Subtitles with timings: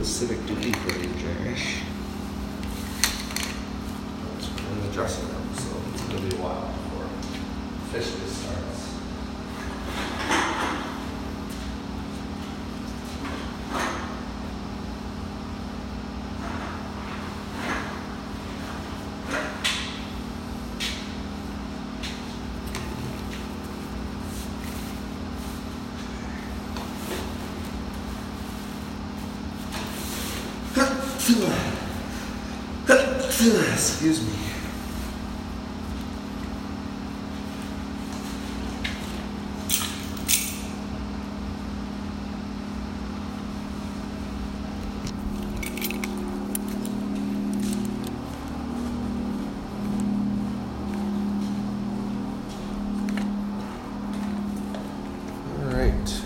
[0.00, 1.82] good civic duty for you, Jerish.
[4.72, 7.04] in the dressing room, so it's gonna be a while before
[7.84, 8.89] officially starts.
[33.40, 34.34] Excuse me.
[55.58, 56.20] All right.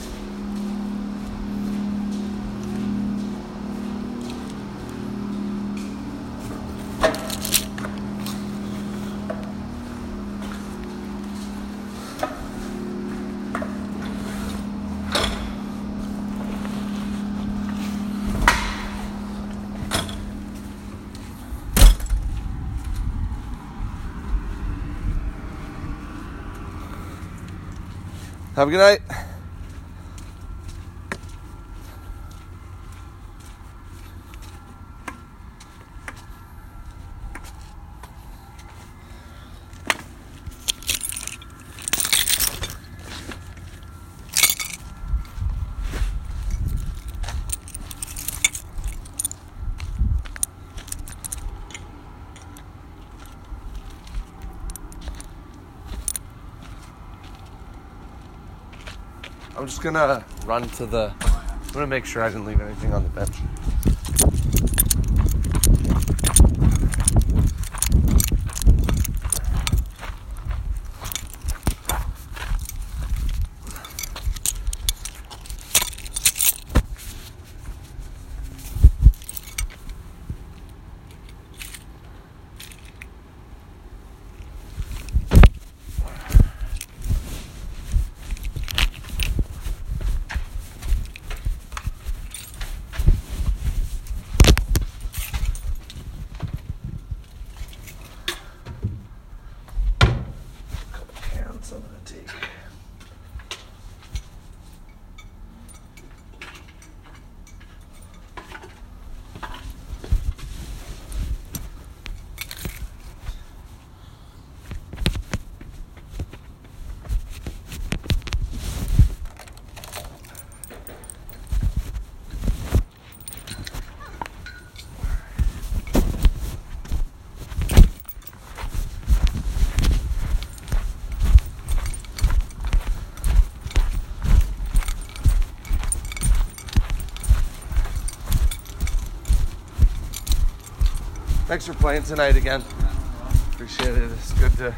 [28.56, 29.23] Have a good night.
[59.64, 61.10] I'm just gonna run to the.
[61.22, 63.34] I'm gonna make sure I didn't leave anything on the bench.
[100.92, 102.28] Couple cans I'm gonna take.
[141.54, 142.64] Thanks for playing tonight again.
[143.52, 144.10] Appreciate it.
[144.10, 144.74] It's good to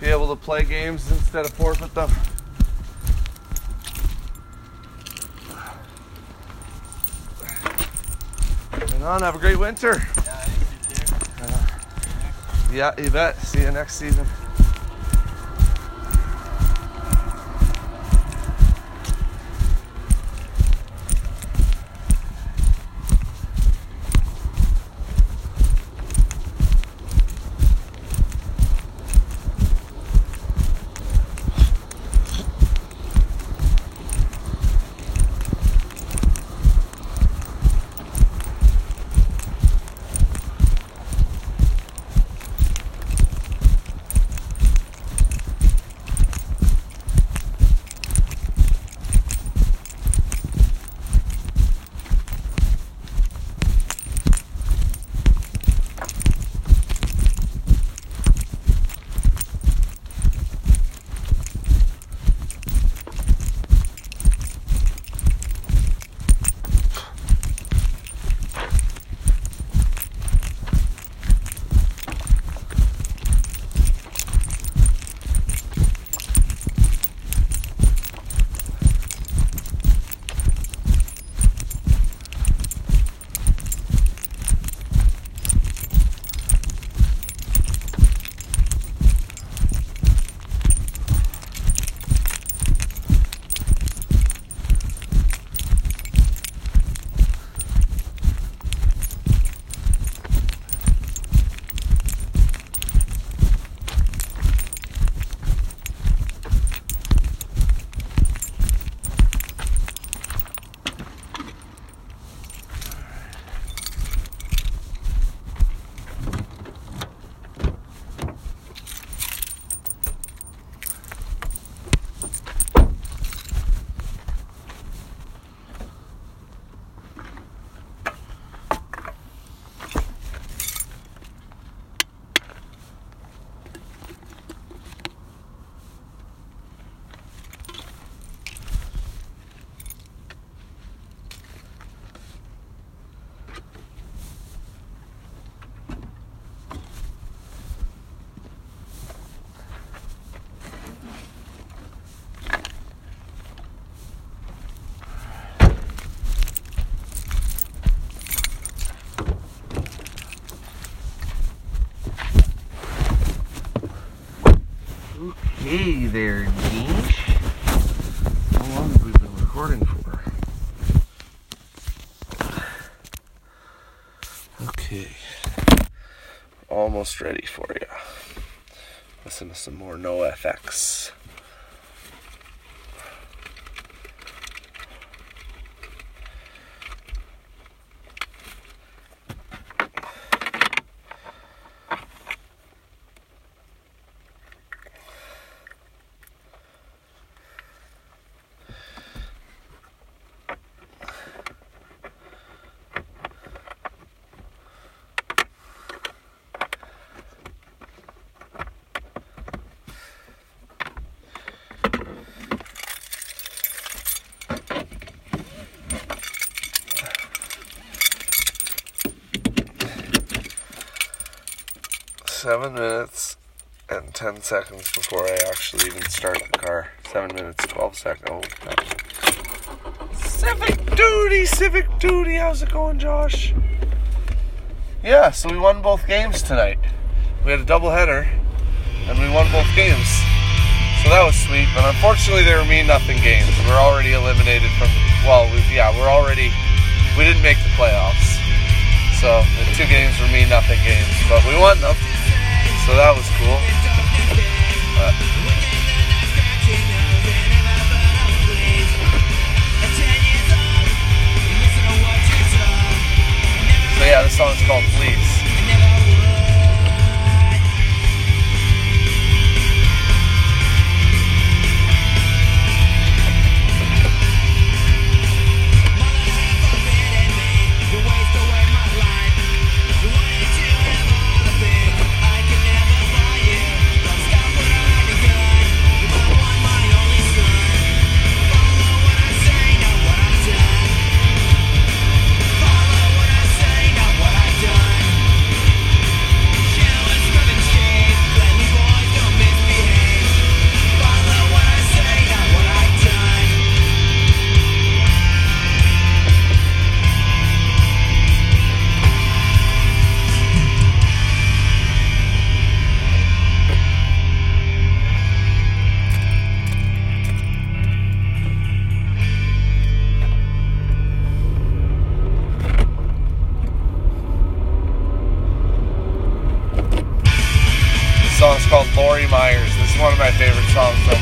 [0.00, 2.10] be able to play games instead of forfeit them.
[8.94, 10.02] And on, have a great winter.
[11.40, 11.66] Uh,
[12.72, 13.40] yeah, you bet.
[13.42, 14.26] See you next season.
[165.72, 167.14] Hey there, Dinch.
[168.52, 170.20] How long have we been recording for?
[174.68, 175.08] Okay.
[176.68, 177.86] Almost ready for you.
[179.24, 181.12] Listen to some more NoFX.
[222.42, 223.36] Seven minutes
[223.88, 226.90] and 10 seconds before I actually even start the car.
[227.06, 228.28] Seven minutes, 12 seconds.
[228.28, 228.42] Oh,
[230.12, 232.34] civic duty, civic duty.
[232.34, 233.54] How's it going, Josh?
[235.04, 236.80] Yeah, so we won both games tonight.
[237.44, 238.26] We had a doubleheader,
[239.06, 240.10] and we won both games.
[241.06, 243.54] So that was sweet, but unfortunately they were mean nothing games.
[243.70, 244.90] We're already eliminated from,
[245.22, 246.50] well, we, yeah, we're already,
[247.16, 248.42] we didn't make the playoffs.
[249.22, 251.94] So the two games were mean nothing games, but we won them
[252.86, 253.60] so that was cool.
[254.98, 255.14] But,
[263.98, 265.21] so yeah, this song's called Please.
[330.02, 331.21] One of my favorite songs on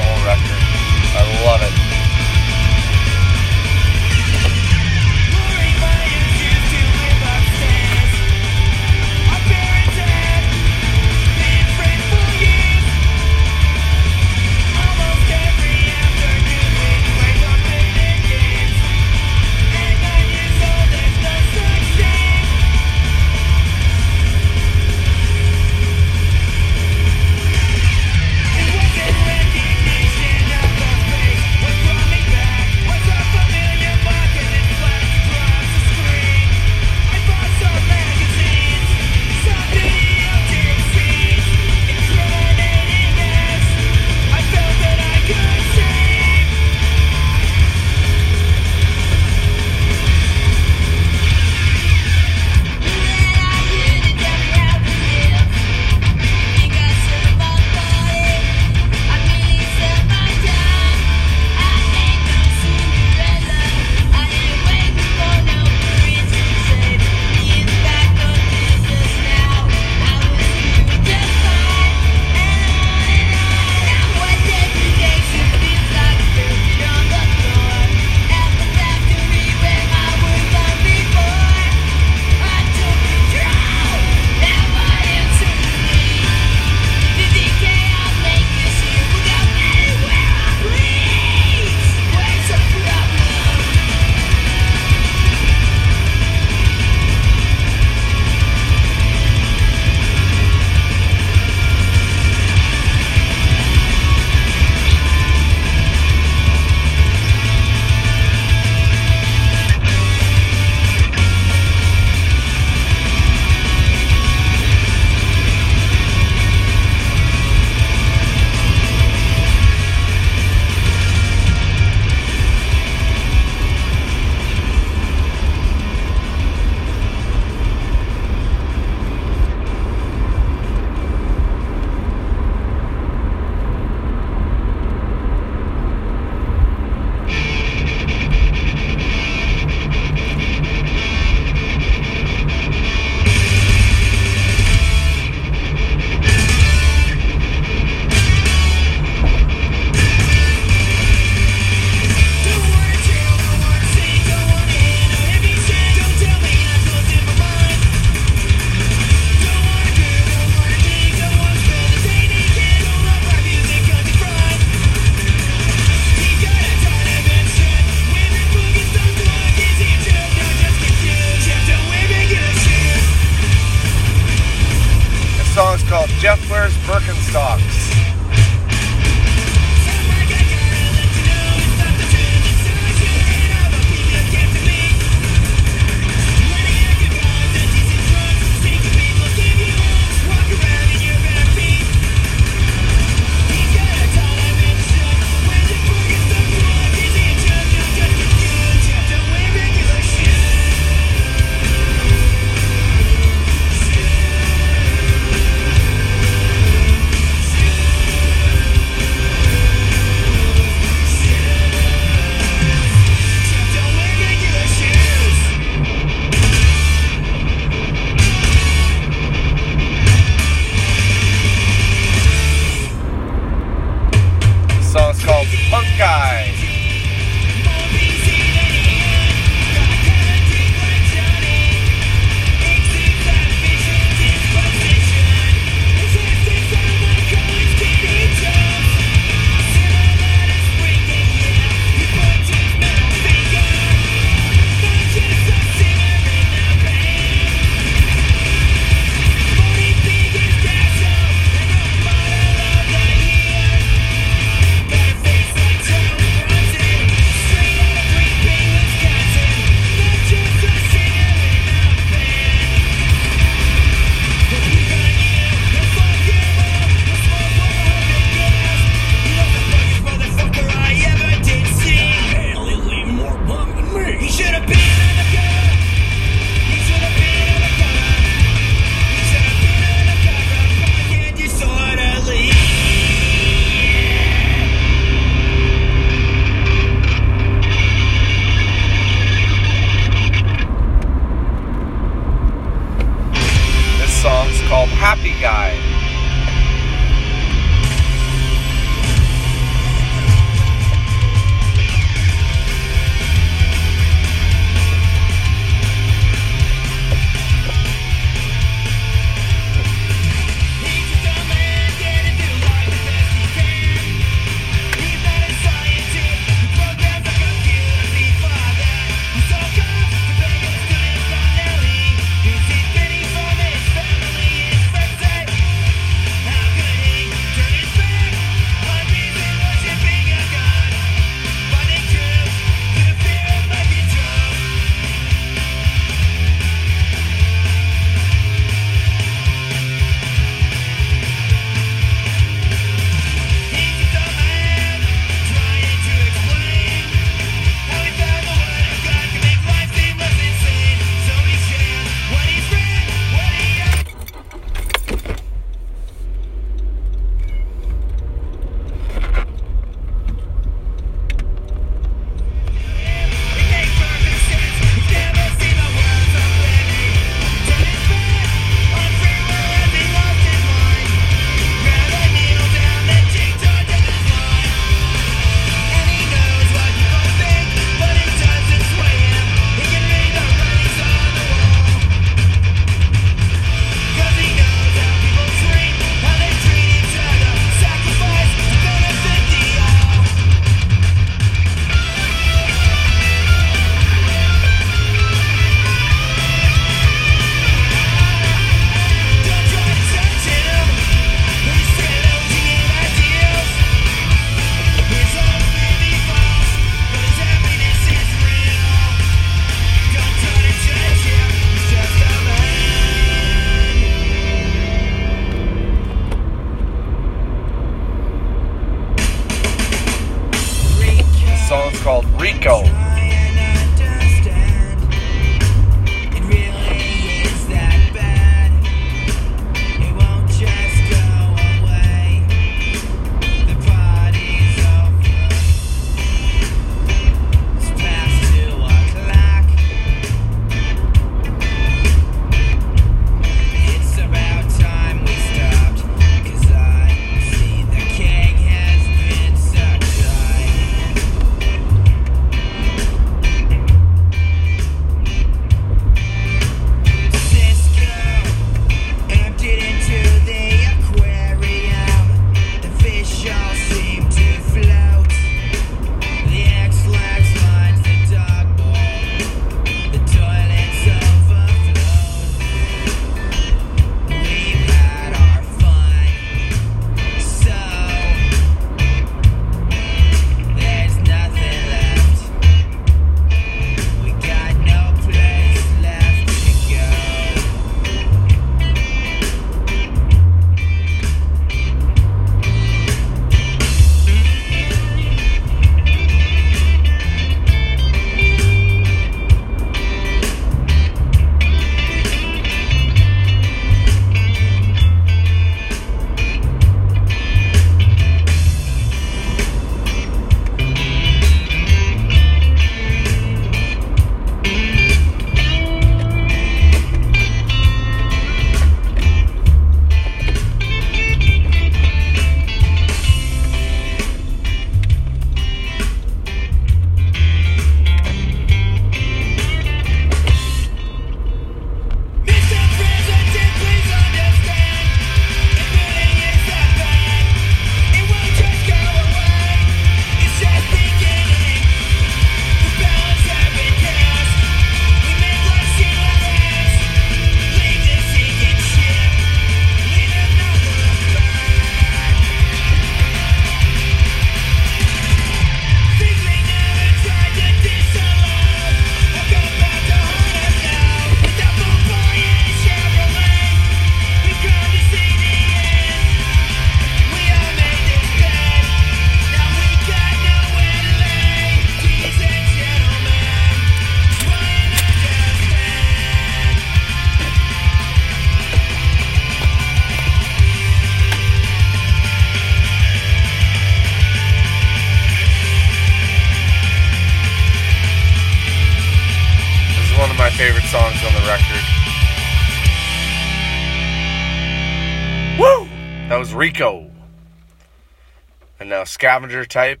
[599.18, 600.00] Scavenger Type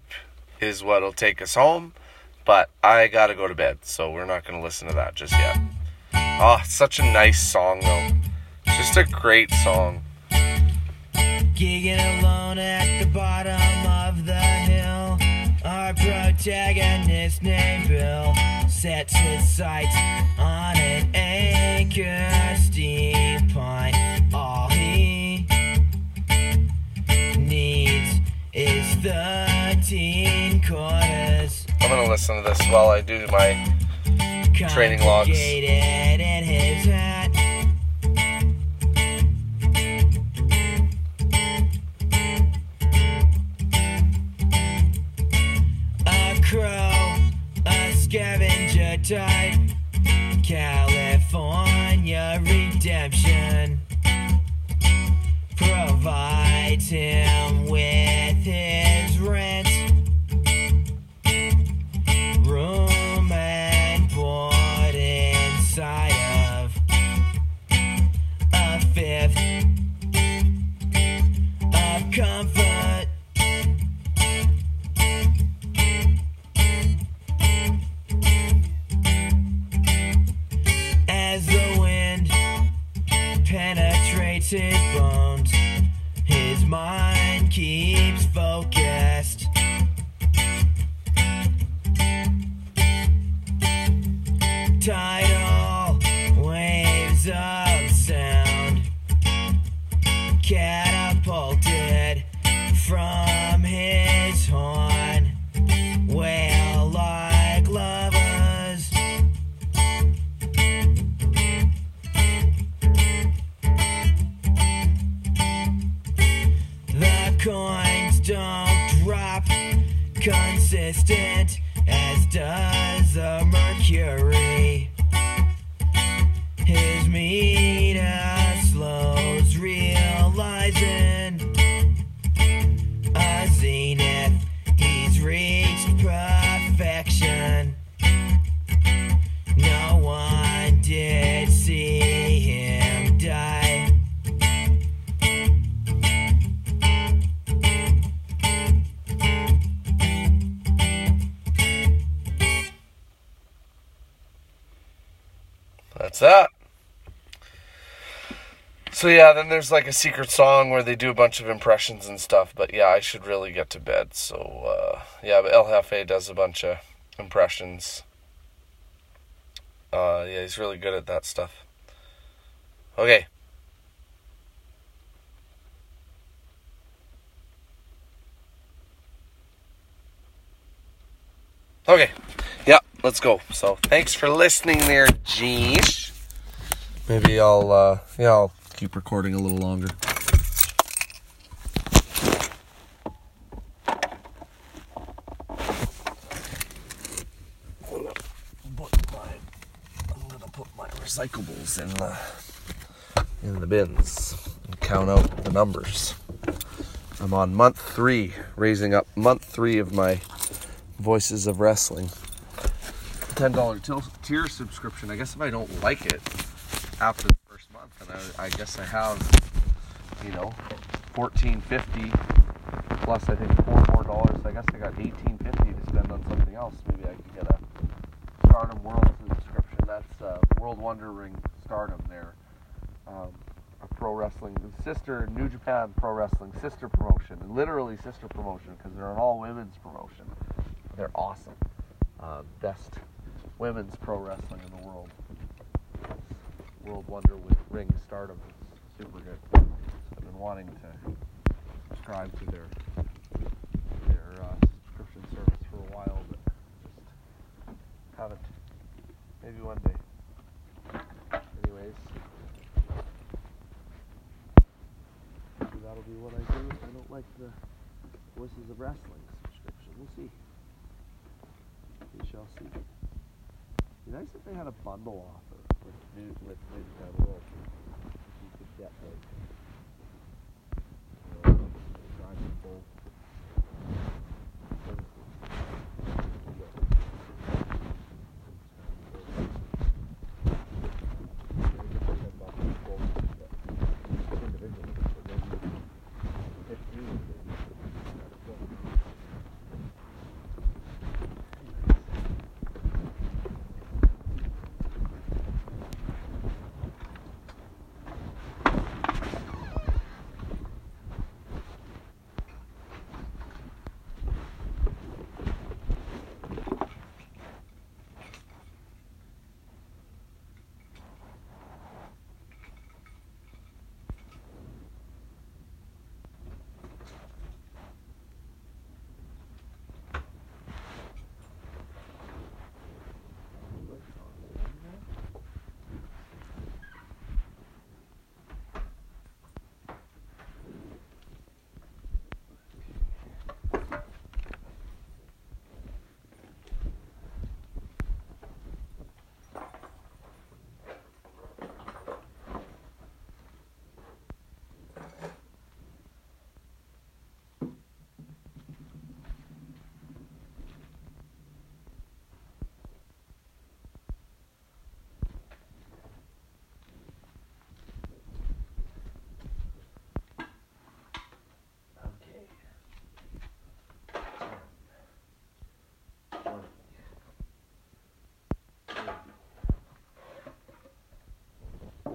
[0.60, 1.92] is what'll take us home.
[2.44, 5.58] But I gotta go to bed, so we're not gonna listen to that just yet.
[6.14, 8.10] Oh, such a nice song though.
[8.64, 10.04] Just a great song.
[10.30, 15.18] Gigging alone at the bottom of the hill.
[15.64, 18.36] Our protagonist named Bill
[18.68, 19.96] sets his sights
[20.38, 22.28] on an anchor.
[28.58, 31.64] Is 13 quarters.
[31.80, 33.54] I'm gonna listen to this while I do my
[34.68, 35.28] Training logs.
[35.28, 37.30] In his hat.
[46.04, 47.14] A crow,
[47.64, 49.60] a scavenger type.
[50.42, 51.62] California
[52.42, 53.80] redemption
[55.56, 58.07] provides him with
[58.48, 58.97] his
[158.98, 162.08] So yeah, then there's like a secret song where they do a bunch of impressions
[162.08, 162.52] and stuff.
[162.52, 164.12] But yeah, I should really get to bed.
[164.12, 166.78] So uh, yeah, but El Jefe does a bunch of
[167.16, 168.02] impressions.
[169.92, 171.64] Uh, yeah, he's really good at that stuff.
[172.98, 173.28] Okay.
[181.88, 182.10] Okay.
[182.66, 183.40] Yeah, let's go.
[183.52, 186.10] So thanks for listening there, Jeesh.
[187.08, 189.88] Maybe I'll uh yeah, I'll keep recording a little longer.
[197.90, 198.06] I'm
[200.28, 202.16] gonna put my recyclables in the
[203.42, 206.14] in the bins and count out the numbers.
[207.20, 210.20] I'm on month three, raising up month three of my
[211.00, 212.10] Voices of Wrestling.
[213.34, 213.80] Ten dollar
[214.22, 215.10] tier subscription.
[215.10, 216.22] I guess if I don't like it
[217.00, 219.18] after the first month, then I, I guess I have,
[220.24, 220.52] you know,
[221.14, 222.10] fourteen fifty
[223.02, 224.44] plus I think four more dollars.
[224.44, 226.74] I guess I got eighteen fifty to spend on something else.
[226.90, 227.58] Maybe I could get a
[228.46, 229.78] Stardom World subscription.
[229.86, 232.34] That's uh, World Wonder Ring Stardom there.
[233.06, 233.30] Um,
[233.80, 239.12] a pro wrestling sister New Japan Pro Wrestling sister promotion, literally sister promotion because they're
[239.12, 240.24] an all women's promotion.
[240.96, 241.54] They're awesome.
[242.20, 242.94] Uh, best
[243.58, 245.08] women's pro wrestling in the world.
[246.88, 248.40] World Wonder with Ring Stardom
[248.98, 249.38] super good.
[249.52, 251.12] I've been wanting to
[251.90, 252.64] subscribe to their
[254.06, 254.54] their uh,
[254.96, 256.38] subscription service for a while, but
[257.66, 258.40] just haven't.
[259.42, 259.92] Maybe one day.
[261.64, 261.92] Anyways,
[265.60, 267.50] maybe that'll be what I do if I don't like the
[268.38, 269.92] Voices of Wrestling subscription.
[269.98, 270.30] We'll see.
[272.18, 272.64] We shall see.
[274.06, 277.42] Be nice if they had a bundle offer with new with New Japan World.
[278.28, 279.27] If you could get like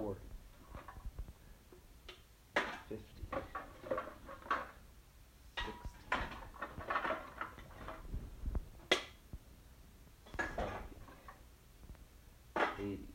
[0.04, 0.16] four.
[2.88, 3.00] 50,
[5.56, 5.72] 60,
[12.78, 13.13] 80.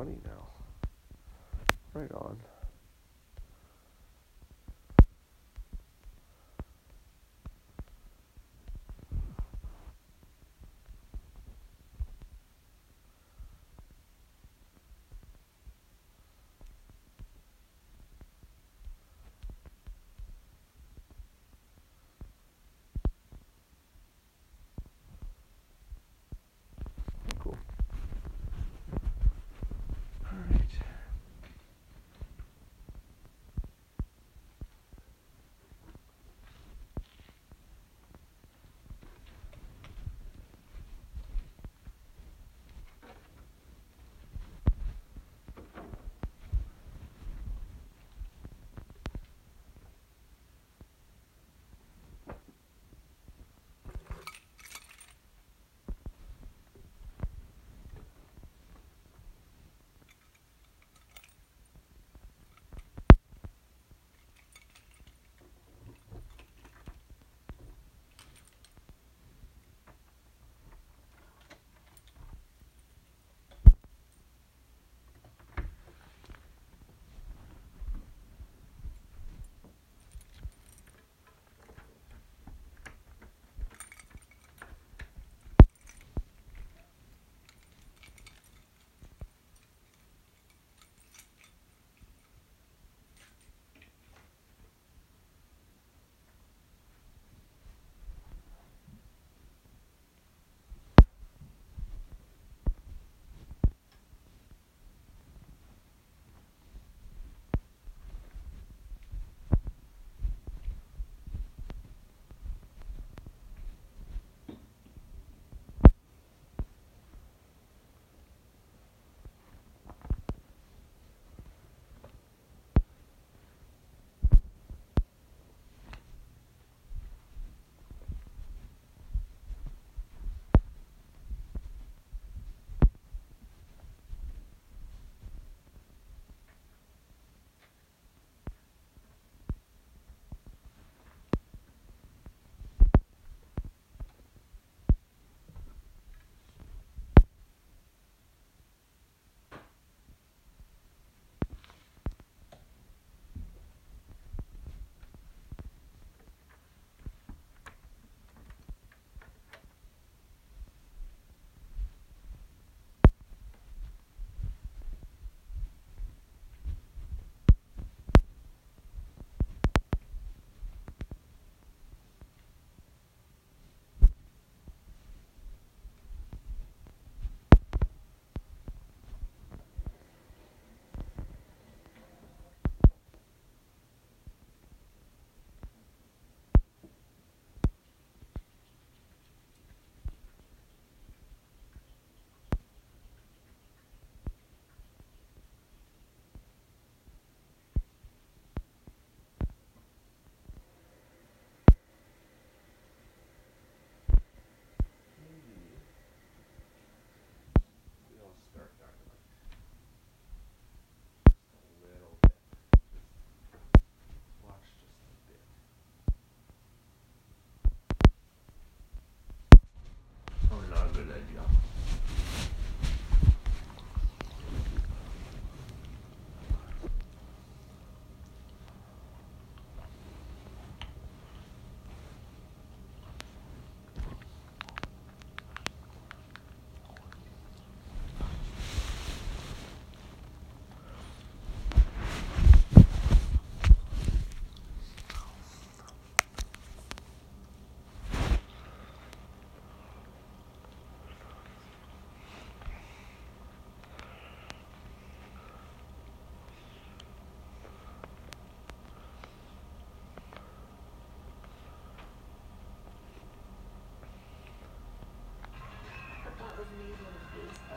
[0.00, 0.48] 20 now.
[1.92, 2.38] Right on.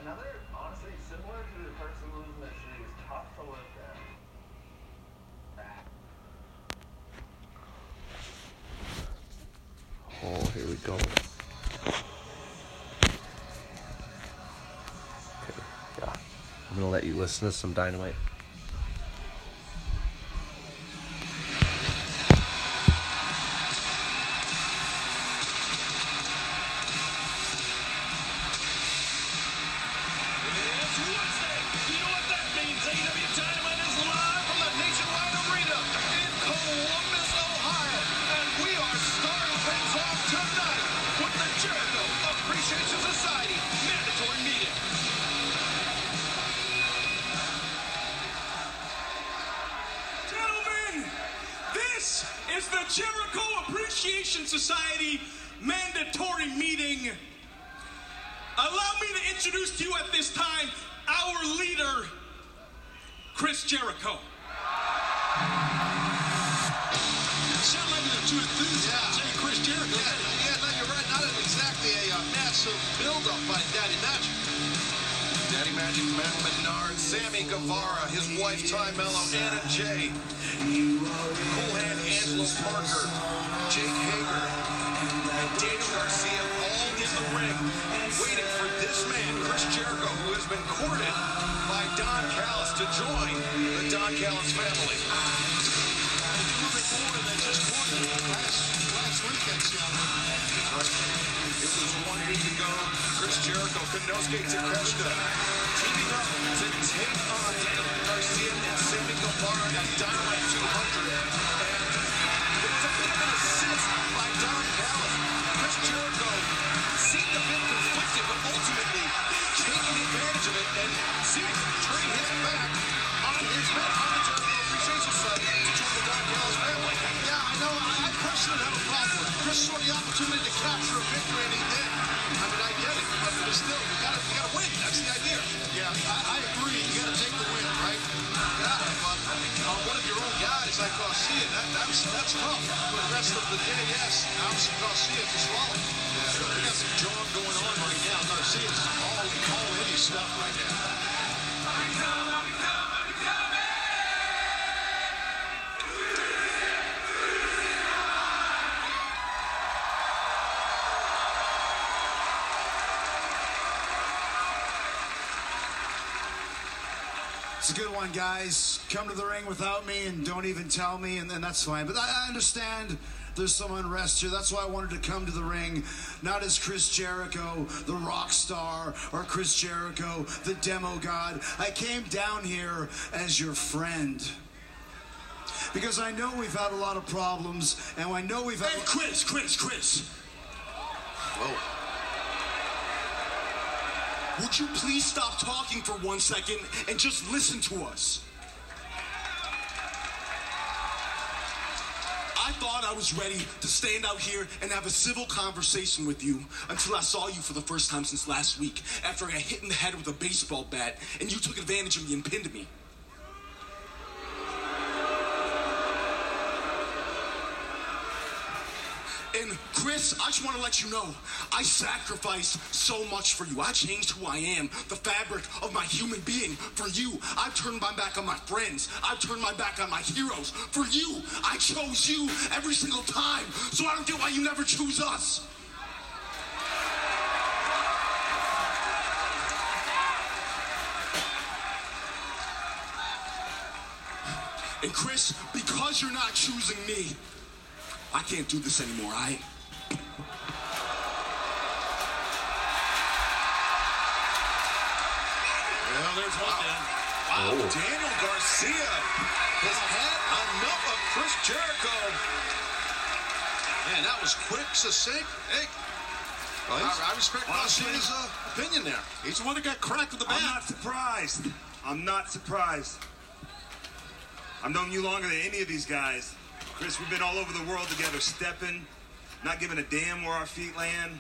[0.04, 3.96] another, honestly, similar to the person who was mentioning, is tough to look at.
[10.26, 10.94] Oh, here we go.
[10.94, 11.08] Okay,
[16.00, 16.14] yeah.
[16.70, 18.16] I'm gonna let you listen to some dynamite.
[103.44, 105.12] Jericho, Konosuke Takeshita,
[105.76, 111.12] teaming up to take on Daniel Garcia and Sammy Guevara at Dynamite 200.
[111.12, 111.28] And
[112.64, 115.16] there was a bit of an assist by Don Callis.
[115.60, 116.32] Chris Jericho
[117.04, 119.06] seemed a bit conflicted, but ultimately
[119.60, 120.92] taking advantage of it and
[121.28, 122.72] seeming to turning his back
[123.28, 126.96] on his men on the Jericho Appreciation Society to join the Don Callis family.
[127.28, 127.76] Yeah, I know.
[127.76, 129.28] I, personally have a problem.
[129.44, 131.92] Chris saw the opportunity to capture a victory, and he did.
[132.34, 133.23] I mean, I get it,
[133.54, 134.70] but, still, you gotta, you gotta win.
[134.82, 135.38] That's the idea.
[135.78, 136.74] Yeah, I, I agree.
[136.74, 138.02] You gotta take the win, right?
[138.02, 139.14] Yeah, but
[139.70, 142.58] on one of your own guys like Garcia, that, that's that's tough.
[142.58, 143.62] For the rest of the
[143.94, 145.78] yes, Alex Garcia to swallow.
[145.78, 148.20] Yeah, we got some John going on right now.
[148.26, 151.14] Garcia's all all his stuff right now.
[167.64, 168.82] It's a good one, guys.
[168.90, 171.86] Come to the ring without me and don't even tell me, and, and that's fine.
[171.86, 172.98] But I, I understand
[173.38, 174.30] there's some unrest here.
[174.30, 175.82] That's why I wanted to come to the ring,
[176.22, 181.40] not as Chris Jericho, the rock star, or Chris Jericho, the demo god.
[181.58, 184.30] I came down here as your friend.
[185.74, 188.72] Because I know we've had a lot of problems, and I know we've had.
[188.72, 190.10] Hey, Chris, Chris, Chris.
[194.42, 196.58] Would you please stop talking for one second
[196.90, 198.24] and just listen to us?
[202.36, 206.24] I thought I was ready to stand out here and have a civil conversation with
[206.24, 209.42] you until I saw you for the first time since last week after I got
[209.42, 212.26] hit in the head with a baseball bat and you took advantage of me and
[212.26, 212.68] pinned me.
[219.36, 221.08] And Chris, I just want to let you know,
[221.52, 223.62] I sacrificed so much for you.
[223.62, 227.18] I changed who I am, the fabric of my human being for you.
[227.36, 228.90] I've turned my back on my friends.
[229.04, 231.22] I've turned my back on my heroes for you.
[231.44, 233.46] I chose you every single time.
[233.72, 235.48] So I don't get why you never choose us.
[244.84, 247.16] And Chris, because you're not choosing me,
[248.14, 249.40] I can't do this anymore, right?
[255.90, 256.84] Well, there's one down.
[257.34, 258.94] Wow, Daniel Garcia
[259.66, 260.18] has had
[260.62, 261.98] enough of Chris Jericho.
[263.90, 265.26] Man, that was quick, succinct.
[265.50, 265.66] Hey,
[266.70, 269.02] I, I respect Garcia's uh, opinion there.
[269.24, 270.38] He's the one that got cracked with the bat.
[270.40, 271.48] I'm not surprised.
[271.84, 273.00] I'm not surprised.
[274.64, 276.36] I've known you longer than any of these guys.
[276.76, 278.86] Chris, we've been all over the world together, stepping,
[279.46, 281.20] not giving a damn where our feet land.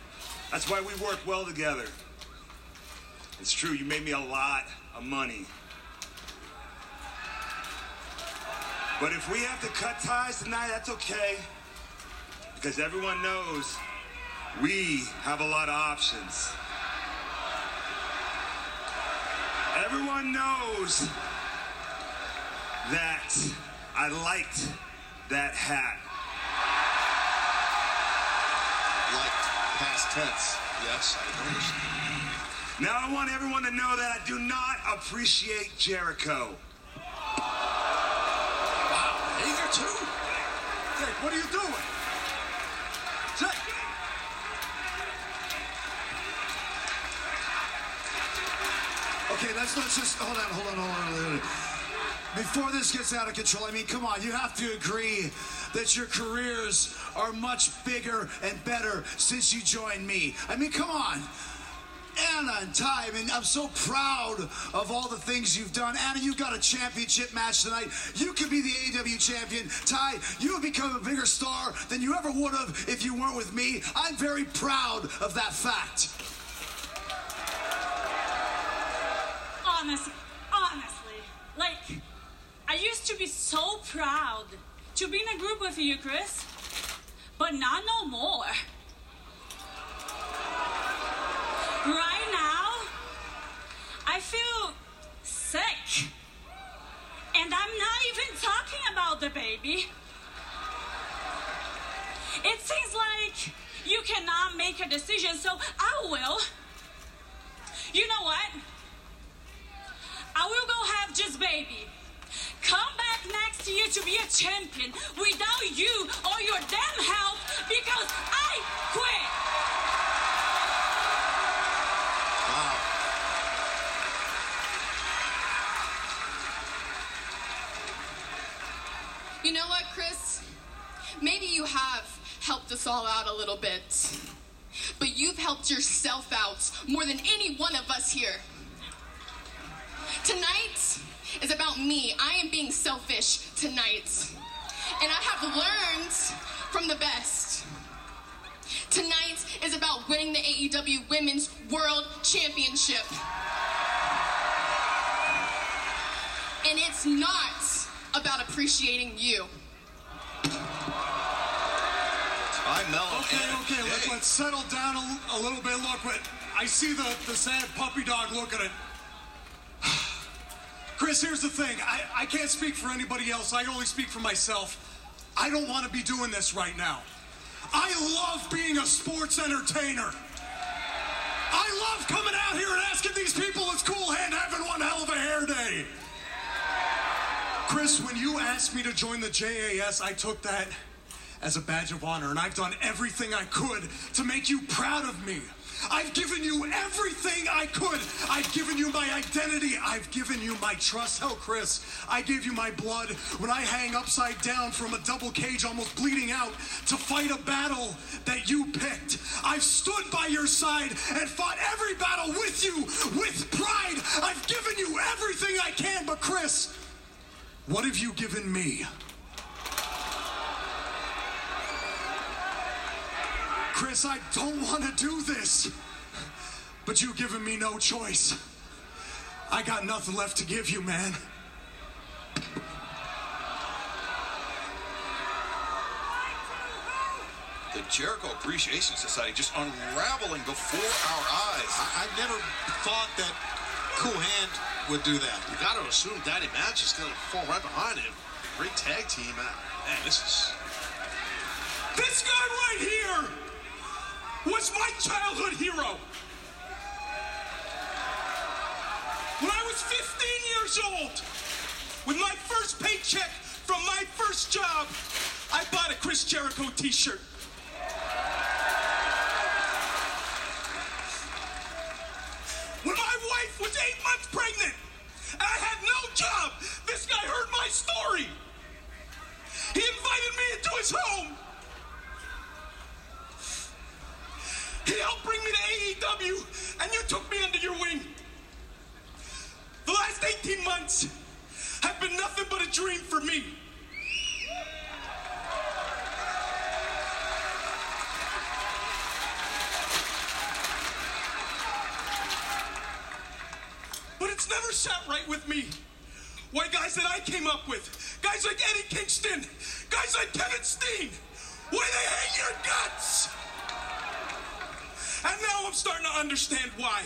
[0.51, 1.85] That's why we work well together.
[3.39, 4.63] It's true, you made me a lot
[4.95, 5.45] of money.
[8.99, 11.37] But if we have to cut ties tonight, that's okay.
[12.55, 13.75] Because everyone knows
[14.61, 16.51] we have a lot of options.
[19.85, 21.07] Everyone knows
[22.91, 23.33] that
[23.95, 24.67] I liked
[25.33, 25.97] that hat.
[29.81, 30.61] Past tense.
[30.85, 31.73] Yes, I noticed.
[32.79, 36.53] Now I want everyone to know that I do not appreciate Jericho.
[39.41, 39.97] Eager too.
[41.01, 41.83] Jake, what are you doing?
[43.41, 43.57] Jake!
[49.33, 51.82] Okay, let's let's just hold on, hold on, hold on, hold on.
[52.35, 55.29] Before this gets out of control, I mean, come on, you have to agree
[55.73, 60.35] that your careers are much bigger and better since you joined me.
[60.49, 61.21] I mean, come on.
[62.35, 64.39] Anna and Tay, I mean, I'm so proud
[64.73, 65.95] of all the things you've done.
[65.97, 67.87] Anna, you got a championship match tonight.
[68.15, 69.67] You could be the AEW champion.
[69.85, 73.35] Tay, you have become a bigger star than you ever would have if you weren't
[73.35, 73.81] with me.
[73.95, 76.09] I'm very proud of that fact.
[79.83, 80.09] honest,
[80.53, 81.19] honestly,
[81.57, 82.02] like,
[83.05, 84.45] to be so proud
[84.95, 86.45] to be in a group with you, Chris,
[87.37, 88.45] but not no more.
[91.85, 92.69] Right now,
[94.07, 94.73] I feel
[95.23, 96.07] sick.
[97.35, 99.87] And I'm not even talking about the baby.
[102.45, 103.53] It seems like
[103.85, 106.39] you cannot make a decision, so I will.
[107.93, 108.49] You know what?
[110.35, 111.89] I will go have just baby.
[112.63, 117.37] Come back next year to be a champion without you or your damn help
[117.67, 118.61] because I
[118.93, 119.43] quit.
[129.43, 130.41] You know what, Chris?
[131.21, 134.17] Maybe you have helped us all out a little bit.
[134.99, 138.35] But you've helped yourself out more than any one of us here.
[140.23, 140.99] Tonight
[141.41, 142.15] is about me.
[142.19, 144.29] I am being selfish tonight.
[145.01, 146.11] And I have learned
[146.71, 147.65] from the best.
[148.89, 153.05] Tonight is about winning the AEW Women's World Championship.
[156.69, 159.45] And it's not about appreciating you.
[162.65, 163.19] I'm mellow.
[163.19, 165.75] Okay, okay, let's, let's settle down a, a little bit.
[165.81, 166.19] Look, but
[166.57, 168.71] I see the, the sad puppy dog looking at
[171.03, 171.75] Chris, here's the thing.
[171.85, 173.51] I, I can't speak for anybody else.
[173.51, 174.79] I only speak for myself.
[175.35, 177.01] I don't want to be doing this right now.
[177.73, 180.09] I love being a sports entertainer.
[181.51, 185.03] I love coming out here and asking these people it's cool hand having one hell
[185.03, 185.83] of a hair day.
[187.67, 190.69] Chris, when you asked me to join the JAS, I took that
[191.41, 195.03] as a badge of honor, and I've done everything I could to make you proud
[195.03, 195.41] of me.
[195.91, 197.99] I've given you everything I could.
[198.29, 199.75] I've given you my identity.
[199.83, 201.19] I've given you my trust.
[201.19, 203.09] Hell, Chris, I gave you my blood
[203.39, 206.51] when I hang upside down from a double cage, almost bleeding out,
[206.87, 209.17] to fight a battle that you picked.
[209.43, 212.81] I've stood by your side and fought every battle with you
[213.19, 214.01] with pride.
[214.23, 216.77] I've given you everything I can, but Chris,
[217.67, 218.85] what have you given me?
[223.83, 225.69] Chris, I don't want to do this.
[226.85, 228.33] But you've given me no choice.
[229.51, 231.11] I got nothing left to give you, man.
[237.73, 241.73] The Jericho Appreciation Society just unraveling before our eyes.
[241.75, 242.39] I, I never
[242.87, 243.33] thought that
[243.97, 244.51] Cool Hand
[244.91, 245.39] would do that.
[245.51, 248.13] You got to assume Daddy Magic is going to fall right behind him.
[248.57, 249.35] Great tag team.
[249.35, 250.53] Man, this is.
[251.97, 253.42] This guy right here
[254.45, 255.97] was my childhood hero.
[259.39, 261.21] When I was 15 years old,
[262.05, 264.87] with my first paycheck from my first job,
[265.53, 267.21] I bought a Chris Jericho t shirt.
[272.83, 274.75] When my wife was eight months pregnant
[275.33, 276.51] and I had no job,
[276.85, 278.27] this guy heard my story.
[279.73, 281.42] He invited me into his home.
[284.85, 288.01] He helped bring me to AEW, and you took me under your wing.
[289.85, 291.07] The last 18 months
[291.81, 293.43] have been nothing but a dream for me.
[304.19, 305.65] But it's never sat right with me.
[306.51, 309.43] Why, guys that I came up with, guys like Eddie Kingston,
[309.89, 311.09] guys like Kevin Steen,
[311.71, 313.29] why they hate your guts.
[315.25, 316.99] And now I'm starting to understand why.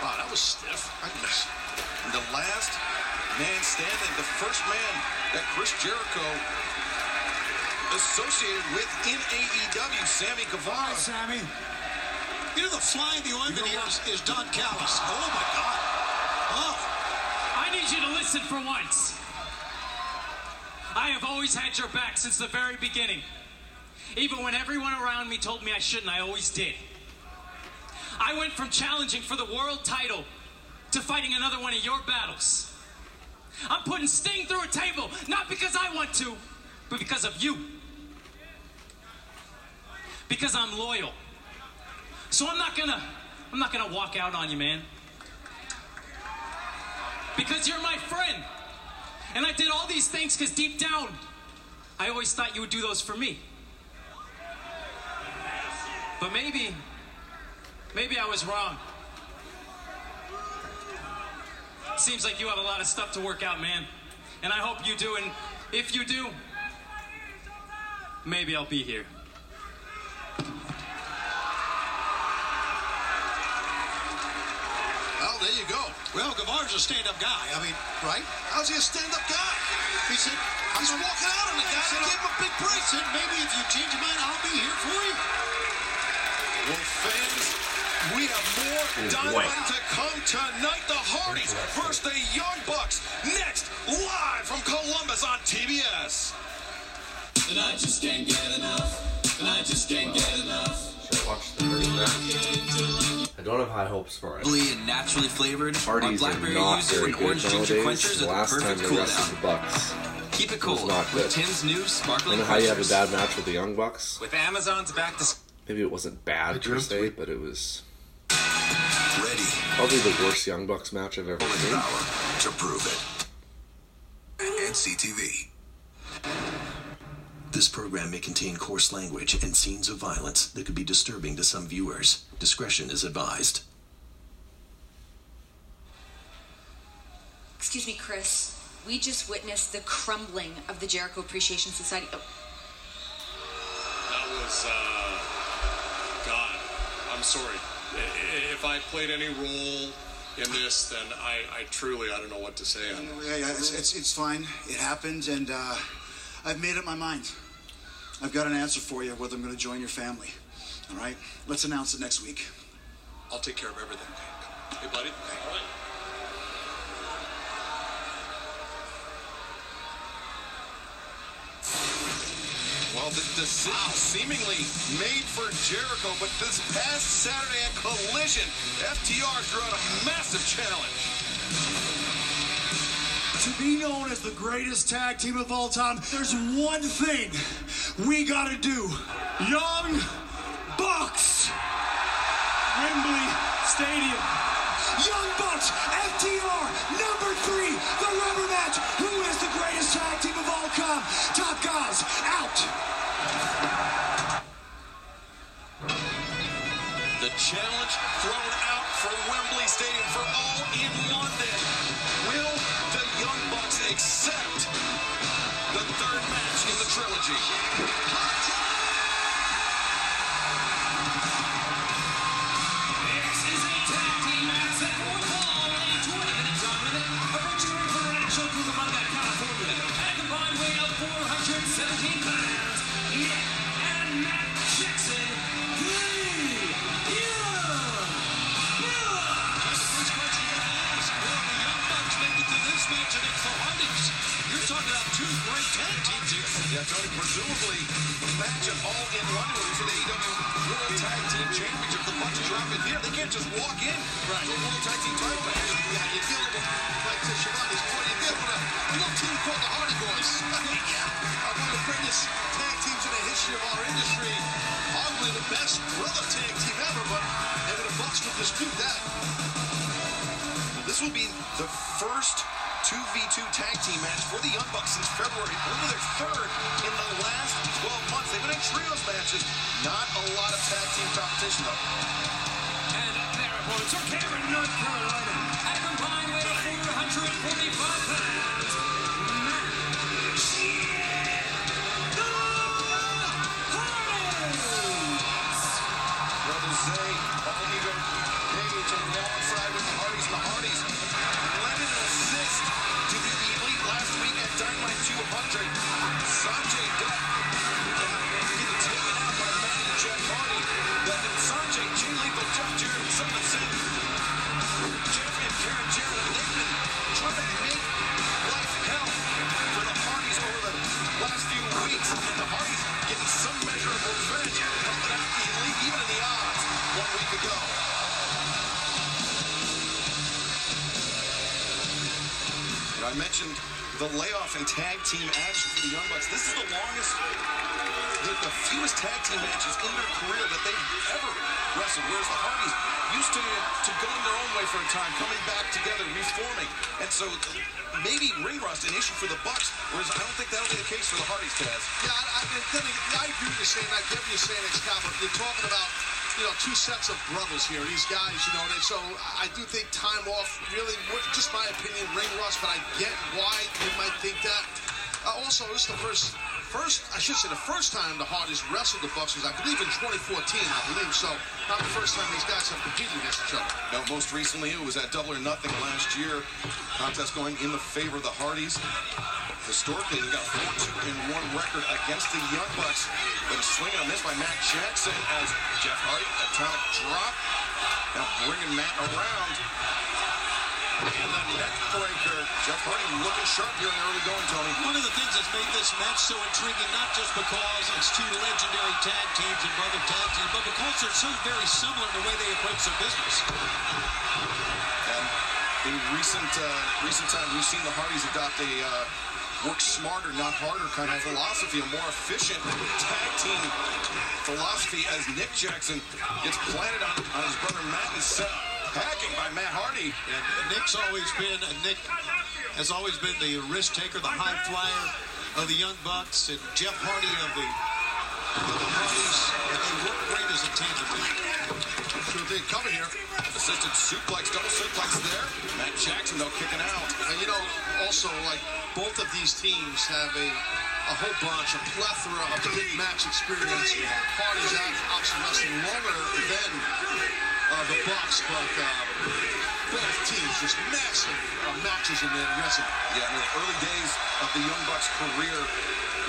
[0.00, 0.88] Wow, that was stiff.
[1.04, 1.44] I just,
[2.16, 2.72] The last
[3.36, 4.92] man standing, the first man
[5.36, 6.24] that Chris Jericho
[7.92, 10.94] associated with in AEW, Sammy Guevara.
[10.96, 11.44] Sammy.
[12.56, 14.98] You know, the fly in the ointment here is, is Don Callis.
[15.04, 15.78] Oh, my God.
[16.64, 16.76] Oh.
[17.60, 19.20] I need you to listen for once.
[20.94, 23.20] I have always had your back since the very beginning.
[24.16, 26.74] Even when everyone around me told me I shouldn't, I always did.
[28.18, 30.24] I went from challenging for the world title
[30.90, 32.72] to fighting another one of your battles.
[33.68, 36.34] I'm putting Sting through a table, not because I want to,
[36.88, 37.56] but because of you.
[40.28, 41.12] Because I'm loyal.
[42.30, 43.02] So I'm not gonna
[43.52, 44.80] I'm not gonna walk out on you, man.
[47.36, 48.44] Because you're my friend.
[49.34, 51.08] And I did all these things because deep down,
[51.98, 53.38] I always thought you would do those for me.
[56.20, 56.74] But maybe,
[57.94, 58.76] maybe I was wrong.
[61.96, 63.84] Seems like you have a lot of stuff to work out, man.
[64.42, 65.16] And I hope you do.
[65.16, 65.30] And
[65.72, 66.28] if you do,
[68.24, 69.04] maybe I'll be here.
[75.40, 75.80] There you go.
[76.12, 77.44] Well, Guevara's a stand-up guy.
[77.56, 77.72] I mean,
[78.04, 78.24] right?
[78.52, 79.52] How's he a stand-up guy?
[80.12, 80.36] He said,
[80.76, 82.82] he's walking out on the guy and gave him a big break.
[82.84, 85.16] Said, maybe if you change your mind, I'll be here for you.
[86.68, 87.44] Well, fans,
[88.12, 90.84] we have more oh, Dynamite to come tonight.
[90.92, 93.00] The Hardys versus the Young Bucks.
[93.24, 96.36] Next, live from Columbus on TBS.
[97.48, 99.40] And I just can't get enough.
[99.40, 100.89] And I just can't get enough.
[101.30, 103.30] Should I watch the first match?
[103.38, 104.44] I don't have high hopes for it.
[104.44, 105.76] Naturally and naturally flavored.
[105.76, 107.84] Our Hardy's are blackberry not yuzu very and good orange ginger nowadays.
[107.84, 109.34] quenchers The are the last time perfect they cool wrestled down.
[109.34, 109.94] the Bucks,
[110.32, 111.30] Keep it was cool not with good.
[111.30, 113.74] Tim's new I sparkling don't know how you have a bad match with the Young
[113.76, 114.20] Bucks.
[114.20, 115.24] With Amazon's back to
[115.68, 117.82] Maybe it wasn't bad per se, but it was
[118.30, 119.42] Ready
[119.76, 121.74] probably the worst Young Bucks match I've ever for the seen.
[121.74, 122.98] power to prove it.
[124.70, 125.48] NCTV.
[127.52, 131.44] This program may contain coarse language and scenes of violence that could be disturbing to
[131.44, 132.24] some viewers.
[132.38, 133.62] Discretion is advised.
[137.58, 138.56] Excuse me, Chris.
[138.86, 142.06] We just witnessed the crumbling of the Jericho Appreciation Society.
[142.12, 142.20] Oh,
[144.10, 146.56] That was, uh, God,
[147.14, 147.58] I'm sorry.
[147.94, 149.90] I- i- If I played any role
[150.38, 152.80] in this, then I, I truly, I don't know what to say.
[152.90, 154.46] Yeah, yeah, it's, it's, it's fine.
[154.68, 155.76] It happened, and uh,
[156.44, 157.30] I've made up my mind.
[158.22, 160.28] I've got an answer for you whether I'm going to join your family.
[160.90, 161.16] All right?
[161.48, 162.46] Let's announce it next week.
[163.32, 164.06] I'll take care of everything.
[164.78, 165.08] Hey, buddy.
[165.08, 165.60] Right.
[172.94, 174.60] Well, the decision seemingly
[174.98, 178.44] made for Jericho, but this past Saturday at Collision,
[178.82, 181.99] FTR threw out a massive challenge.
[183.40, 187.32] To be known as the greatest tag team of all time, there's one thing
[188.06, 188.90] we got to do.
[189.48, 189.96] Young
[190.76, 191.48] Bucks.
[192.76, 193.24] Wembley
[193.64, 194.20] Stadium.
[195.08, 196.64] Young Bucks, FTR,
[197.00, 198.76] number three, the rubber match.
[199.00, 201.00] Who is the greatest tag team of all time?
[201.32, 202.60] Top guys, out.
[207.24, 211.79] The challenge thrown out from Wembley Stadium for All in London.
[217.00, 218.39] Trilogy?
[247.18, 247.82] Presumably
[248.22, 250.32] the match at All in London will for the AEW
[250.70, 252.02] World Tag Team Championship.
[252.06, 253.00] The Bucks drop in here.
[253.02, 253.98] They can't just walk in
[254.30, 254.46] right.
[254.46, 255.70] to a World Tag Team title match.
[255.90, 256.66] Yeah, you deal with,
[257.06, 258.58] like to Shivani's point, you deal with a
[258.94, 260.30] little team called the Hardy Boys.
[260.86, 261.06] yeah.
[261.50, 262.20] One of the greatest
[262.54, 264.34] tag teams in the history of our industry.
[264.94, 267.22] Arguably the best brother tag team ever, but
[267.66, 268.98] maybe the Bucks would dispute that.
[270.86, 271.26] This will be
[271.58, 271.66] the
[271.98, 272.46] first
[272.88, 275.52] 2v2 tag team match for the Young Bucks since February.
[275.68, 276.48] Only their third
[276.80, 277.52] in the last
[277.84, 278.32] 12 months.
[278.32, 279.44] They've been in trios matches.
[279.84, 281.76] Not a lot of tag team competition, though.
[282.96, 288.69] And their opponents are Cameron, North Carolina, at a combined weight of 445 pounds.
[333.18, 333.54] Mentioned
[333.98, 336.30] the layoff and tag team action for the Young Bucks.
[336.30, 337.12] This is the longest,
[338.22, 340.86] the, the fewest tag team matches in their career that they've
[341.18, 341.30] ever
[341.74, 342.06] wrestled.
[342.06, 342.74] Whereas the Hardys
[343.18, 346.70] used to to going their own way for a time, coming back together, reforming,
[347.02, 347.26] and so
[348.06, 349.74] maybe ring rust an issue for the Bucks.
[349.90, 351.82] Whereas I don't think that'll be the case for the Hardys, Taz.
[352.06, 352.86] Yeah, I, I, again,
[353.18, 355.10] I agree with you saying, I get what you're saying, Excalibur.
[355.18, 355.88] You're talking about,
[356.40, 357.84] you know, two sets of brothers here.
[357.84, 358.96] These guys, you know, they, so
[359.36, 360.96] I do think time off really,
[361.36, 364.64] just my opinion, ring rust, but I get why you might think that.
[365.28, 366.32] Uh, also, this is the first,
[366.70, 369.82] first, I should say, the first time the Hardys wrestled the Bucks was, I believe,
[369.82, 371.10] in 2014, I believe.
[371.10, 371.26] So,
[371.66, 373.66] not the first time these guys have competed against each other.
[373.90, 376.46] No, most recently, it was at Double or Nothing last year.
[376.94, 378.78] Contest going in the favor of the Hardys.
[379.66, 383.10] Historically, they got 4-2 in one record against the Young Bucks.
[383.50, 385.50] But a swing on this by Matt Jackson as
[385.82, 387.34] Jeff Hardy, atomic drop.
[388.14, 390.09] Now bringing Matt around.
[392.70, 394.70] Jeff Hardy looking sharp here in the early going, Tony.
[394.84, 398.28] One of the things that's made this match so intriguing, not just because it's two
[398.36, 402.24] legendary tag teams and brother tag teams, but because they're so very similar in the
[402.28, 403.34] way they approach their business.
[405.08, 405.24] And
[405.88, 406.68] in recent uh,
[407.02, 411.18] recent times, we've seen the Hardys adopt a uh, work smarter, not harder kind of
[411.24, 412.60] philosophy, a more efficient
[413.00, 413.62] tag team
[414.44, 415.98] philosophy as Nick Jackson
[416.44, 420.10] gets planted on, his brother Matt and hacking by Matt Hardy.
[420.10, 420.42] And
[420.74, 421.98] Nick's always been, Nick
[422.74, 425.04] has always been the risk taker, the high flyer
[425.62, 427.66] of the Young Bucks, and Jeff Hardy of the,
[428.50, 429.38] Hardys.
[429.70, 431.06] And they work great as a tandem.
[432.30, 432.62] Sure thing.
[432.70, 433.10] Coming here.
[433.54, 435.46] Assisted suplex, double suplex there.
[435.78, 437.10] Matt Jackson, though, kicking out.
[437.30, 437.62] And you know,
[438.06, 438.62] also, like,
[438.94, 440.48] both of these teams have a
[441.10, 443.98] a whole bunch, a plethora of big match experience.
[444.38, 446.70] Parties out obviously wrestling longer than
[447.70, 448.86] uh, the Bucks, but uh,
[449.94, 452.90] both teams just massive uh, matches in their resume.
[453.14, 454.10] Yeah, in the early days
[454.42, 455.58] of the Young Bucks' career,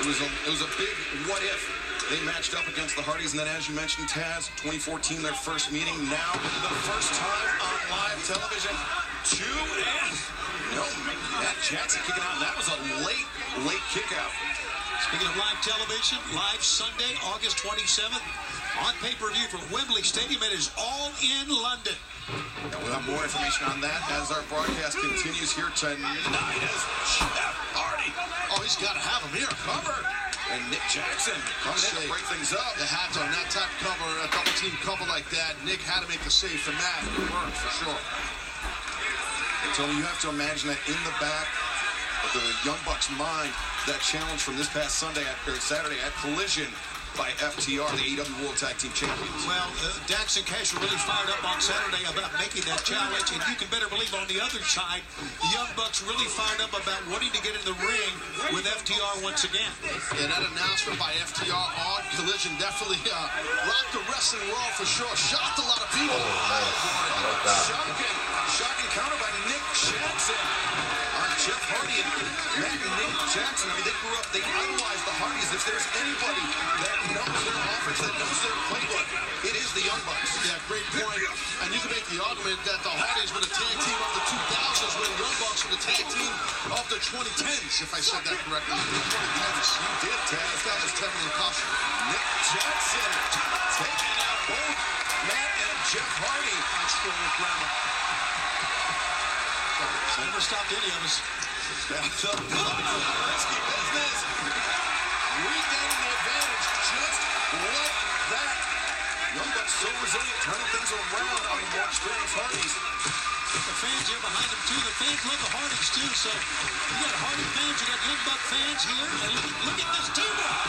[0.02, 0.94] it was a, it was a big
[1.26, 1.62] what if.
[2.10, 5.72] They matched up against the Hardys, and then, as you mentioned, Taz, 2014, their first
[5.72, 5.96] meeting.
[6.12, 8.76] Now, the first time on live television.
[9.24, 10.18] Two and
[10.76, 10.84] no,
[11.40, 13.28] Matt Jackson kicking out, that was a late,
[13.68, 14.32] late kick out.
[15.08, 18.24] Speaking of live television, live Sunday, August 27th,
[18.80, 20.40] on pay-per-view from Wembley Stadium.
[20.44, 21.98] It is all in London.
[22.64, 26.24] And we'll have more information on that as our broadcast continues here tonight
[26.64, 26.80] as
[27.20, 28.08] Jeff Hardy.
[28.56, 29.52] Oh, he's got to have him here.
[29.68, 29.98] Cover.
[30.52, 32.76] And Nick Jackson coming in to break things up.
[32.76, 35.56] The hat on that type cover, a double team cover like that.
[35.64, 37.08] Nick had to make the save for Matt.
[37.08, 38.02] It worked for sure.
[39.64, 41.48] And Tony, you have to imagine that in the back
[42.28, 43.52] of the Young Bucks' mind,
[43.88, 46.68] that challenge from this past Sunday at, or Saturday at Collision
[47.18, 49.44] by FTR, the AEW World Tag Team Champions.
[49.44, 53.28] Well, uh, Dax and Cash were really fired up on Saturday about making that challenge,
[53.36, 56.72] and you can better believe on the other side, the Young Bucks really fired up
[56.72, 58.14] about wanting to get in the ring
[58.56, 59.72] with FTR once again.
[60.16, 63.18] Yeah, that announcement by FTR on Collision definitely uh,
[63.68, 65.12] rocked the wrestling world for sure.
[65.16, 66.22] Shocked a lot of people.
[67.68, 68.16] Shocking,
[68.56, 70.42] shocking counter by Nick Jackson
[71.22, 72.10] on Jeff Hardy and
[72.62, 73.72] Matt and Nick Jackson.
[73.72, 75.48] I mean, they grew up, they idolized the Hardys.
[75.56, 76.44] If there's anybody
[76.84, 79.08] that knows their offense, that knows their playbook,
[79.48, 80.36] it is the Young Bucks.
[80.44, 81.16] Yeah, great point.
[81.64, 84.24] And you can make the argument that the Hardys were the tag team of the
[84.36, 86.34] 2000s, where the Young Bucks were the tag team
[86.76, 88.76] of the 2010s, if I said that correctly.
[88.76, 89.80] The 2010s.
[89.80, 90.58] You did, Taz.
[90.68, 91.72] That was Kevin McCusker.
[92.12, 93.12] Nick Jackson
[93.80, 94.76] taking out both
[95.32, 96.52] Matt and Jeff Hardy.
[96.92, 97.72] Grammar.
[100.20, 101.41] Never stopped any of us.
[101.72, 104.18] That's a risky business.
[105.40, 107.22] Regaining the advantage just
[107.64, 107.96] like
[108.28, 108.52] that.
[109.40, 112.76] Young Bucks so resilient, turning things around the more experienced Hardys.
[112.76, 114.82] The fans here behind them too.
[114.84, 116.12] The fans love the Hardys too.
[116.12, 119.90] So you got Hardy fans, you got Young Buck fans here, and look, look at
[119.96, 120.60] this teamwork.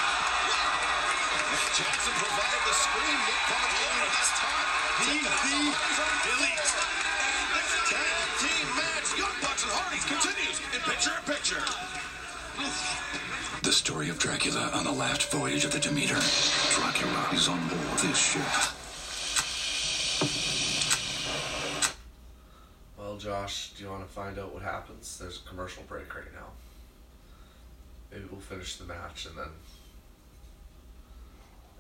[1.83, 3.19] Jackson provided the screen.
[3.27, 4.67] Nick coming over this time.
[5.03, 7.02] The, the elite.
[9.73, 11.62] Young Bucks and Hardys continues in picture in picture.
[13.62, 16.18] The story of Dracula on the last voyage of the Demeter.
[16.75, 18.43] Dracula is on board this ship.
[22.99, 25.18] Well, Josh, do you want to find out what happens?
[25.18, 26.51] There's a commercial break right now.
[28.11, 29.53] Maybe we'll finish the match and then.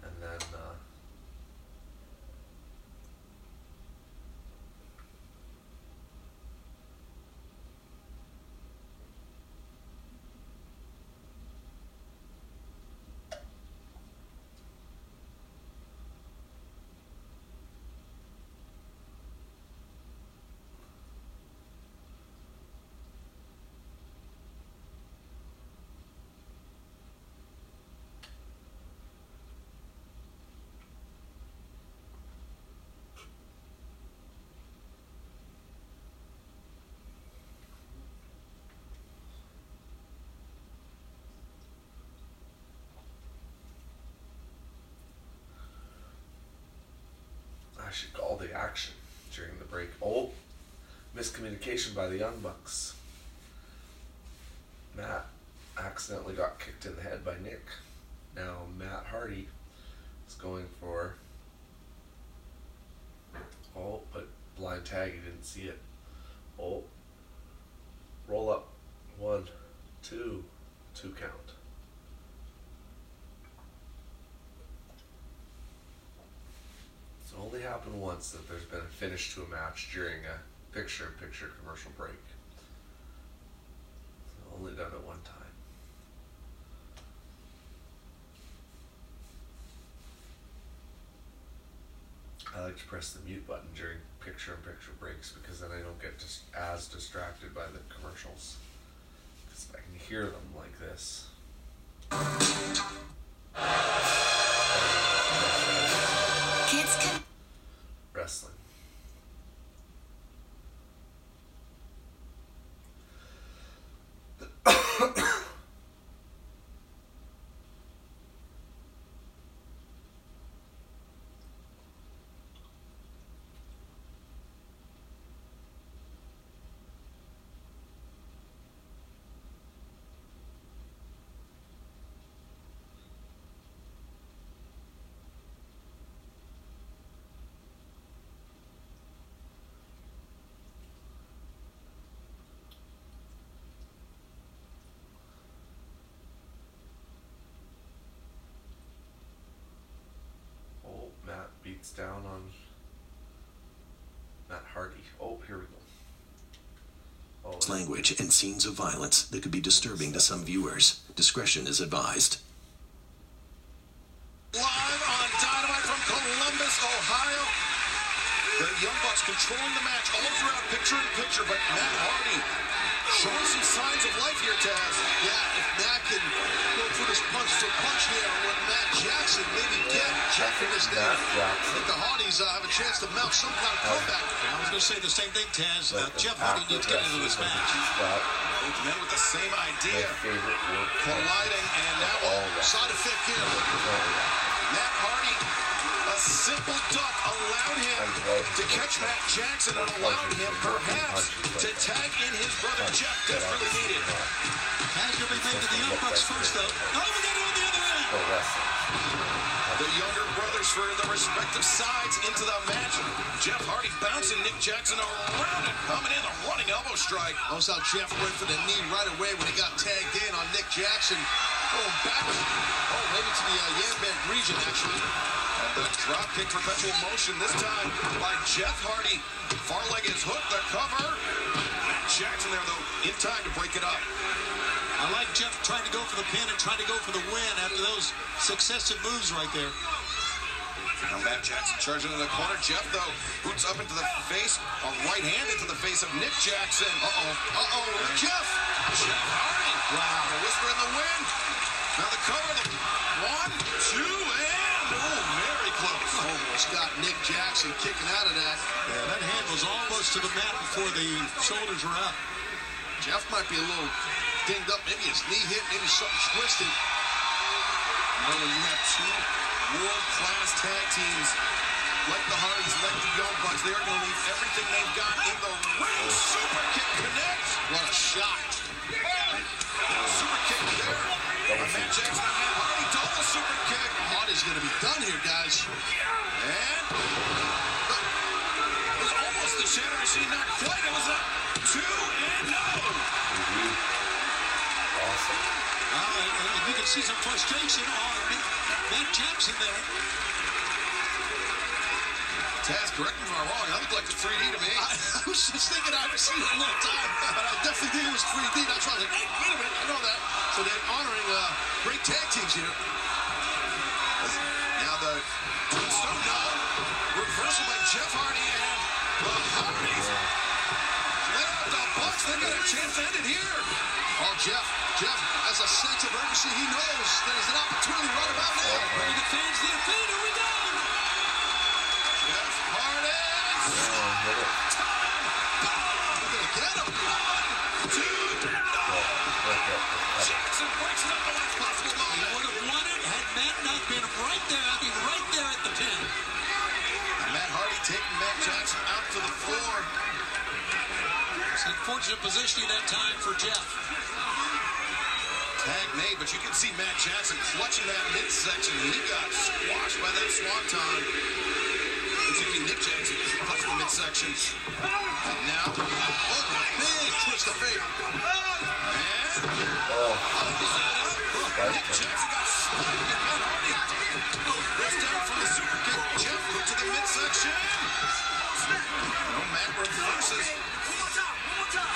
[0.04, 0.48] And then.
[0.54, 0.71] Uh,
[48.12, 48.94] call the action
[49.34, 49.90] during the break.
[50.02, 50.30] Oh,
[51.16, 52.94] miscommunication by the Young Bucks.
[54.96, 55.26] Matt
[55.78, 57.64] accidentally got kicked in the head by Nick.
[58.36, 59.48] Now Matt Hardy
[60.28, 61.14] is going for.
[63.76, 65.78] Oh, but blind tag, he didn't see it.
[66.60, 66.84] Oh,
[68.28, 68.68] roll up.
[69.18, 69.44] One,
[70.02, 70.44] two,
[70.94, 71.56] two count.
[77.40, 81.26] Only happened once that there's been a finish to a match during a picture in
[81.26, 82.12] picture commercial break.
[84.26, 85.36] It's only done it one time.
[92.54, 95.80] I like to press the mute button during picture in picture breaks because then I
[95.80, 98.56] don't get dis- as distracted by the commercials.
[99.46, 101.28] Because I can hear them like this.
[106.68, 107.22] Kids can
[108.14, 108.52] Wrestling.
[150.84, 151.50] Oh, Matt
[151.82, 152.42] beats down on
[154.48, 155.02] Matt Hardy.
[155.20, 155.82] Oh, here we go.
[157.44, 161.02] Oh, language and scenes of violence that could be disturbing to some viewers.
[161.16, 162.38] Discretion is advised.
[164.54, 167.42] Live on Dynamite from Columbus, Ohio.
[168.62, 172.38] The Young Bucks controlling the match all throughout picture in picture, but Matt Hardy
[173.18, 174.94] showing some signs of life here, Taz.
[175.26, 176.22] Yeah, if Matt can
[176.78, 180.90] go through this punch to punch here what Matt Jackson maybe get Jeff in this
[180.90, 180.98] thing.
[180.98, 184.26] I think the Hardys uh, have a chance to mount some kind of comeback.
[184.26, 185.94] I was going to say the same thing, Taz.
[185.94, 187.70] Uh, Jeff Hardy needs to get into this match.
[187.94, 190.02] Both men with the same idea.
[191.06, 193.38] Colliding, and now side effect here.
[193.38, 195.30] Matt Hardy,
[196.10, 198.02] a simple duck allowed him
[198.58, 201.30] to catch Matt Jackson and allowed him perhaps
[201.62, 204.02] to tag in his brother Jeff desperately needed.
[204.90, 206.66] Taz will be making the Young Bucks first, though.
[206.66, 208.10] Oh, we got it on the other end.
[209.78, 210.21] The younger
[210.70, 212.94] for the respective sides into the match.
[213.42, 217.34] Jeff Hardy bouncing Nick Jackson around and coming in a running elbow strike.
[217.50, 220.46] Notice how Jeff went for the knee right away when he got tagged in on
[220.54, 221.18] Nick Jackson.
[221.74, 225.02] Going back, oh, maybe to the uh, Yamband region, actually.
[225.02, 227.88] And the drop kick perpetual motion this time
[228.22, 229.18] by Jeff Hardy.
[229.66, 231.10] Far leg is hooked, the cover.
[231.90, 233.98] Matt Jackson there though, in time to break it up.
[235.02, 237.24] I like Jeff trying to go for the pin and trying to go for the
[237.34, 239.74] win after those successive moves right there.
[241.10, 242.54] Now Matt Jackson charging in the corner.
[242.62, 246.32] Jeff, though, boots up into the face, a right hand into the face of Nick
[246.38, 246.90] Jackson.
[247.02, 248.46] Uh-oh, uh-oh, Jeff!
[248.94, 249.74] Jeff Hardy!
[249.98, 251.24] Wow, the whisper in the wind.
[251.98, 252.66] Now the cover, the
[253.28, 253.52] one,
[253.92, 256.12] two, and, oh, very close.
[256.22, 258.56] Oh, almost got Nick Jackson kicking out of that.
[258.86, 261.08] Yeah, that hand was almost to the mat before the
[261.40, 262.14] shoulders were up.
[263.02, 263.90] Jeff might be a little
[264.46, 264.78] dinged up.
[264.86, 266.70] Maybe his knee hit, maybe something twisted.
[268.28, 269.41] You you have two
[269.78, 271.30] world-class tag teams
[272.10, 275.36] like the Hardys, like the Young Bucks, they're going to leave everything they've got in
[275.38, 276.06] the ring.
[276.10, 277.52] Super kick connects.
[277.70, 278.42] What a shot.
[280.10, 280.98] Super kick there.
[281.62, 283.90] Matt Jackson and Matt Hardy double super kick.
[284.18, 285.62] Hardy's going to be done here, guys.
[285.62, 286.86] And
[288.82, 290.82] it was almost the Shatter Machine not quite.
[290.82, 291.18] It was a
[291.70, 292.66] two and no.
[295.92, 298.51] Uh, and you can see some frustration on
[298.92, 299.80] Matt Jackson there.
[302.68, 303.66] Taz, correct me if I'm wrong.
[303.72, 304.68] That looked like a 3D to me.
[304.76, 307.56] I, I was just thinking I haven't seen it in a long time, but I
[307.64, 308.68] definitely think it was 3D.
[308.68, 310.18] That's why I was like, hey, wait a minute, I know that.
[310.52, 311.40] So they're honoring uh,
[311.88, 312.68] great tag teams here.
[314.84, 315.14] Now the
[315.72, 316.40] tombstone no.
[317.16, 318.76] Reversal by Jeff Hardy and
[319.24, 320.06] the Hardys.
[321.32, 322.28] Let out the Bucks.
[322.28, 323.56] They got a chance to end it here.
[324.20, 324.68] Oh, Jeff,
[325.02, 326.46] Jeff has a sense of urgency.
[326.54, 328.78] He knows there is an opportunity right about now.
[328.94, 330.14] Bring the fans the infinity.
[330.14, 330.46] We go.
[332.30, 333.18] Jeff Hardy.
[334.78, 335.26] Time
[335.66, 336.22] bomb.
[336.22, 336.86] to get him.
[337.02, 337.46] One,
[337.98, 338.94] two, down.
[340.22, 342.22] Jackson breaks it up the last possible line.
[342.22, 344.66] He would have won it had Matt not been right there.
[344.70, 345.98] I mean, right there at the pin.
[347.34, 349.82] Matt Hardy taking Matt Jackson out to the floor.
[351.58, 353.66] It's an unfortunate positioning that time for Jeff
[355.92, 358.72] get made, but you can see Matt Jackson clutching that midsection.
[358.80, 361.04] and He got squashed by that swanton.
[362.32, 364.32] Excuse me, Nick Jackson clutched the midsection.
[364.32, 366.44] And now, oh,
[366.80, 367.76] big twist of fate.
[367.76, 368.16] And,
[369.92, 370.16] oh.
[371.72, 373.72] Nick Jackson got slapped and Hardy
[375.02, 376.00] down from the super kick.
[376.24, 377.52] Jeff put to the midsection.
[378.72, 380.46] No, Matt reverses.
[380.48, 381.92] One more time, one more time.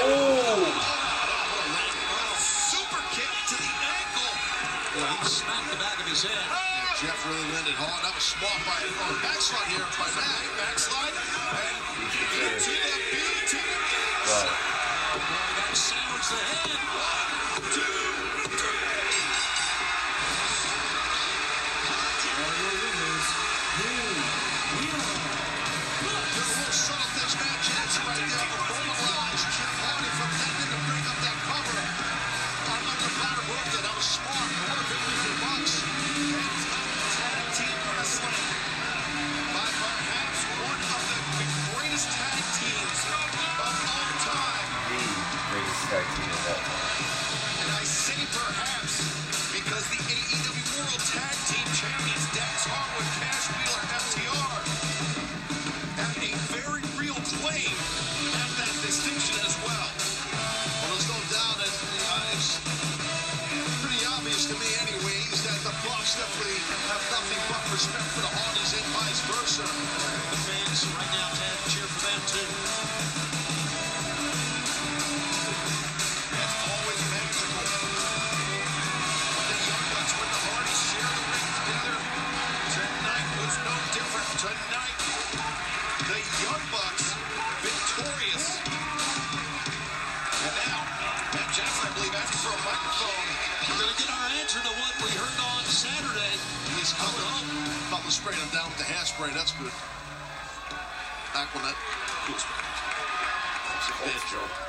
[0.00, 0.97] Oh.
[6.12, 6.30] is in.
[6.30, 8.00] Yeah, Jeff really landed hard.
[8.00, 10.48] That was smart by a oh, backslide here by Mack.
[10.56, 11.12] Backslide.
[11.12, 13.16] And to the B,
[13.52, 13.76] to the
[14.28, 16.80] that sandwiched the head.
[16.96, 17.28] One,
[17.76, 18.37] two,
[67.78, 70.07] respect for the Hardys and vice versa.
[98.48, 99.34] One down with the hairspray.
[99.34, 99.72] That's good.
[101.36, 101.76] Aqua Net.
[102.26, 102.40] Good.
[103.68, 104.67] That's a fair job.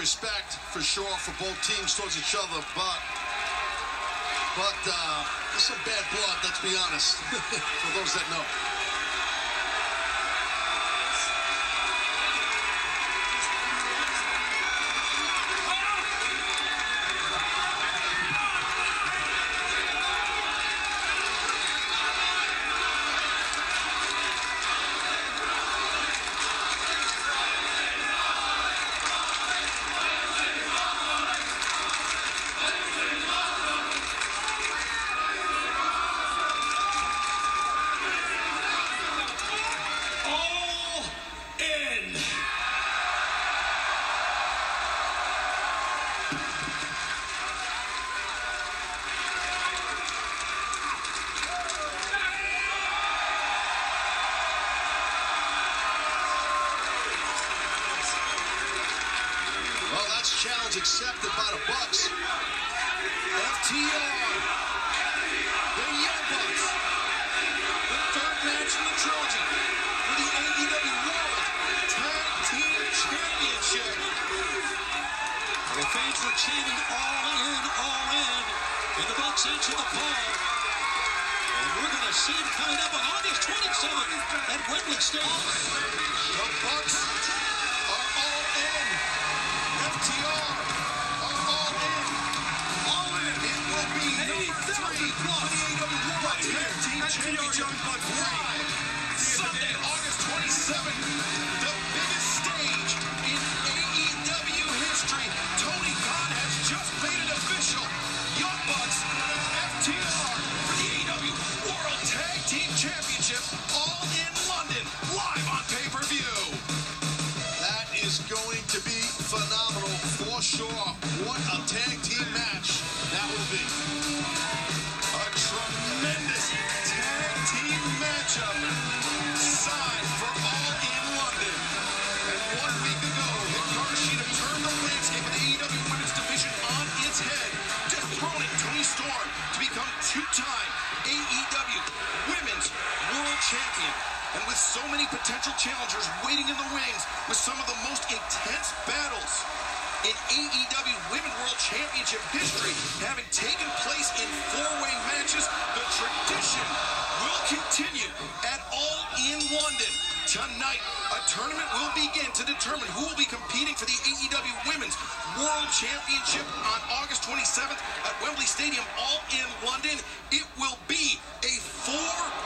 [0.00, 3.00] respect for sure for both teams towards each other, but
[4.56, 6.36] but uh, there's some bad blood.
[6.42, 7.16] Let's be honest,
[7.84, 8.69] for those that know.
[145.40, 149.40] Potential challengers waiting in the wings, with some of the most intense battles
[150.04, 156.66] in AEW Women World Championship history having taken place in four-way matches, the tradition
[157.24, 158.12] will continue
[158.52, 159.92] at All in London.
[160.28, 164.96] Tonight, a tournament will begin to determine who will be competing for the AEW Women's
[165.40, 169.96] World Championship on August 27th at Wembley Stadium, all in London.
[170.36, 171.16] It will be
[171.48, 172.39] a four-way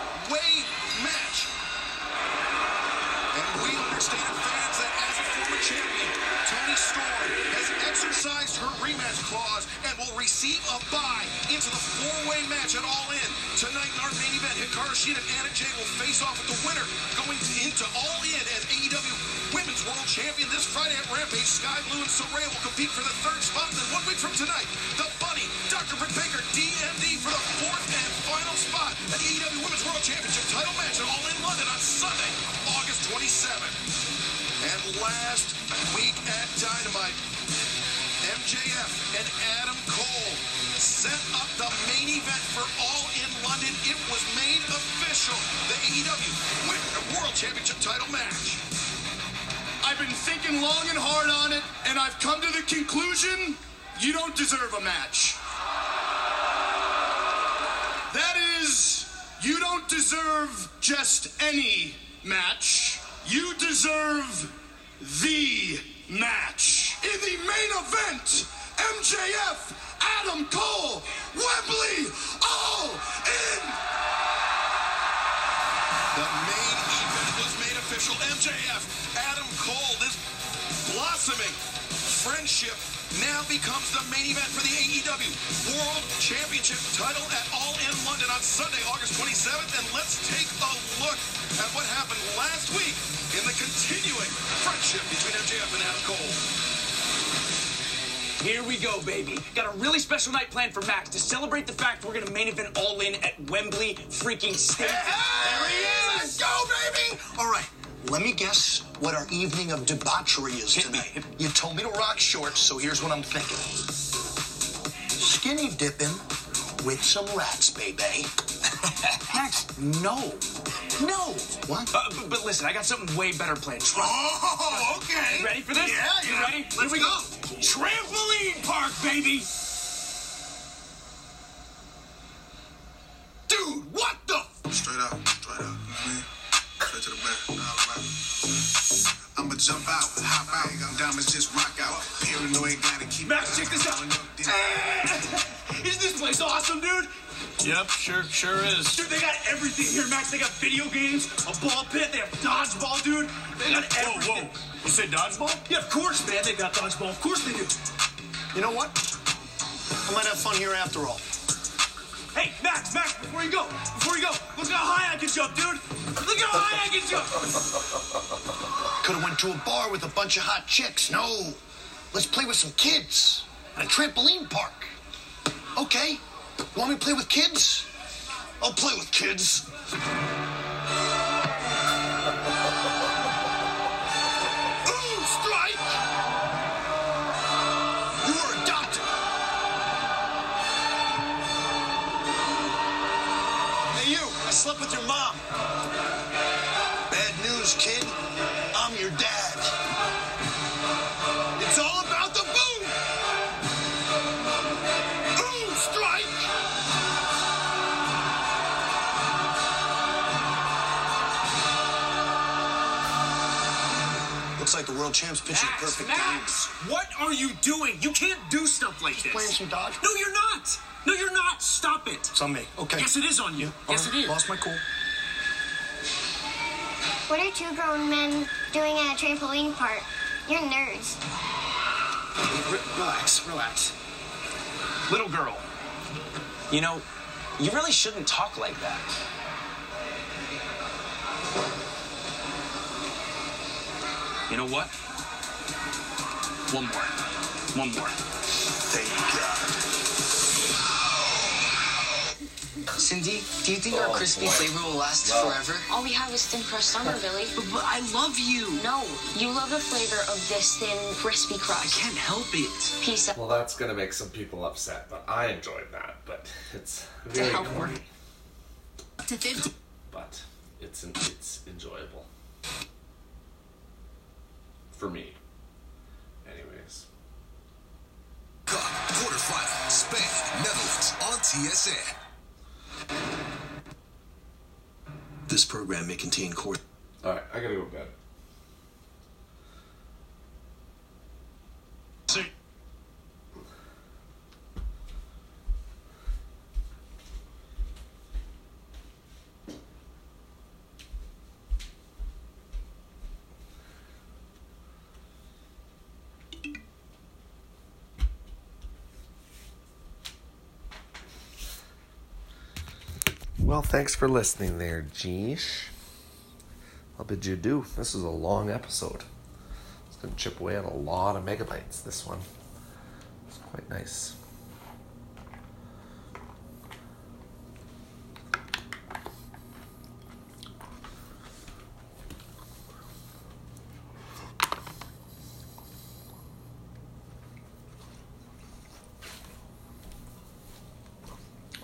[8.24, 13.08] exercised her rematch clause and will receive a bye into the four-way match at All
[13.12, 13.30] In.
[13.60, 16.56] Tonight in our main event, Hikaru Shida and Anna Jay will face off with the
[16.64, 16.88] winner
[17.20, 19.12] going into All In as AEW
[19.52, 21.44] Women's World Champion this Friday at Rampage.
[21.44, 23.68] Skye Blue and Saraya will compete for the third spot.
[23.76, 24.64] Then one week from tonight,
[24.96, 26.00] the Bunny, Dr.
[26.00, 30.48] Britt Baker, DMD for the fourth and final spot at the AEW Women's World Championship
[30.48, 32.32] title match at All In London on Sunday,
[32.72, 33.76] August 27th.
[34.64, 35.52] And last
[35.92, 37.12] week at Dynamite,
[38.44, 39.26] MJF and
[39.62, 40.36] Adam Cole
[40.76, 43.72] set up the main event for All in London.
[43.88, 45.32] It was made official.
[45.72, 48.60] The AEW Women's World Championship title match.
[49.82, 53.56] I've been thinking long and hard on it, and I've come to the conclusion
[53.98, 55.36] you don't deserve a match.
[58.12, 59.08] That is,
[59.40, 63.00] you don't deserve just any match.
[63.26, 64.52] You deserve
[65.00, 66.96] the match.
[67.04, 68.46] In the main event,
[68.76, 69.58] MJF,
[70.20, 71.02] Adam Cole,
[71.32, 72.12] Wembley,
[72.44, 73.60] all in.
[76.14, 78.14] The main event was made official.
[78.36, 78.82] MJF,
[79.32, 80.14] Adam Cole, this
[80.92, 81.54] blossoming
[82.24, 82.76] friendship
[83.22, 85.32] now becomes the main event for the AEW
[85.72, 89.72] World Championship title at All in London on Sunday, August 27th.
[89.78, 91.18] And let's take a look
[91.62, 92.96] at what happened last week
[93.38, 94.03] in the continuing
[94.94, 96.30] friendship between MJF and Adam Cole.
[98.44, 99.38] Here we go, baby.
[99.54, 102.48] Got a really special night planned for Max to celebrate the fact we're gonna main
[102.48, 104.94] event all in at Wembley freaking Stadium.
[104.94, 106.16] there he is!
[106.16, 107.18] Let's go, baby!
[107.38, 107.68] All right,
[108.10, 111.24] let me guess what our evening of debauchery is tonight.
[111.38, 113.56] You told me to rock shorts, so here's what I'm thinking.
[115.08, 116.14] Skinny dipping
[116.84, 118.02] with some rats, baby.
[119.34, 120.34] Max, no.
[121.00, 121.32] No.
[121.66, 121.90] What?
[121.94, 123.82] Uh, but, but listen, I got something way better planned.
[123.96, 125.38] Oh, okay.
[125.40, 125.90] You ready for this?
[125.90, 126.64] Yeah, You ready?
[126.64, 127.20] Let's Here we go.
[127.60, 129.42] Trampoline park, baby.
[133.48, 134.70] Dude, what the?
[134.70, 135.64] Straight up, straight up.
[135.64, 136.24] You know what I mean?
[136.80, 137.40] Straight to the back.
[139.36, 142.00] I'ma jump out, hop out, diamonds just rock out.
[142.22, 145.50] Paranoid gotta keep Max, check this out.
[145.84, 147.06] Isn't this place awesome, dude?
[147.64, 148.96] Yep, sure, sure is.
[148.96, 150.30] Dude, they got everything here, Max.
[150.30, 153.28] They got video games, a ball pit, they have dodgeball, dude.
[153.58, 154.34] They got everything.
[154.34, 154.84] Whoa, whoa.
[154.84, 155.52] You say dodgeball?
[155.70, 156.42] Yeah, of course, man.
[156.44, 157.10] They got dodgeball.
[157.10, 157.66] Of course they do.
[158.56, 158.90] You know what?
[160.08, 161.20] I might have fun here after all.
[162.34, 165.54] Hey, Max, Max, before you go, before you go, look how high I can jump,
[165.54, 165.78] dude.
[166.26, 167.26] Look how high I can jump.
[169.04, 171.10] Could have went to a bar with a bunch of hot chicks.
[171.10, 171.52] No.
[172.12, 173.44] Let's play with some kids
[173.76, 174.83] at a trampoline park.
[175.76, 176.18] Okay.
[176.76, 177.86] Want me to play with kids?
[178.62, 179.70] I'll play with kids.
[194.50, 195.02] Slept with your
[215.04, 217.98] world champs pitching a perfect Max, what are you doing?
[218.00, 219.32] You can't do stuff like this.
[219.32, 219.92] playing some dodge.
[220.02, 220.80] No, you're not.
[221.06, 221.60] No, you're not.
[221.60, 222.14] Stop it.
[222.14, 222.62] It's on me.
[222.78, 223.00] Okay.
[223.00, 223.70] Yes, it is on you.
[223.86, 224.28] yes, it is.
[224.28, 224.72] Lost my cool.
[227.28, 230.02] What are two grown men doing at a trampoline park?
[230.48, 231.20] You're nerds.
[232.72, 233.92] Re- relax, relax.
[235.12, 235.58] Little girl,
[236.72, 237.02] you know,
[237.60, 238.98] you really shouldn't talk like that.
[244.50, 244.86] You know what?
[246.74, 247.08] One more.
[247.80, 248.08] One more.
[248.92, 249.60] Thank God.
[252.98, 254.50] Cindy, do you think our Oh, crispy boy.
[254.52, 255.78] flavor will last Well- forever?
[255.90, 257.46] All we have is thin crust summer, Billy.
[257.56, 258.70] But, but I love you.
[258.82, 259.04] No,
[259.36, 261.84] you love the flavor of this thin, crispy crust.
[261.98, 262.70] I can't help it.
[263.02, 266.16] Piece of Well, that's gonna make some people upset, but I enjoyed that.
[266.26, 267.98] But it's very help corny.
[269.26, 269.72] to 50.
[270.10, 270.42] But
[270.80, 272.26] it's it's enjoyable
[275.04, 275.34] for me.
[276.50, 277.06] Anyways,
[278.64, 282.16] Quarterfinal, Spain, Netherlands on TSN.
[285.46, 286.78] This program may contain coarse.
[287.22, 288.06] all right, I gotta go to bed.
[313.74, 315.04] Well, thanks for listening there.
[317.18, 317.84] I'll bid you adieu.
[317.96, 319.24] This is a long episode.
[320.06, 322.38] It's going to chip away at a lot of megabytes, this one.
[323.48, 324.36] It's quite nice.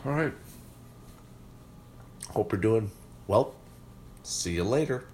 [0.06, 0.32] All right.
[2.40, 2.90] Hope you're doing
[3.26, 3.54] well.
[4.22, 5.04] See you later.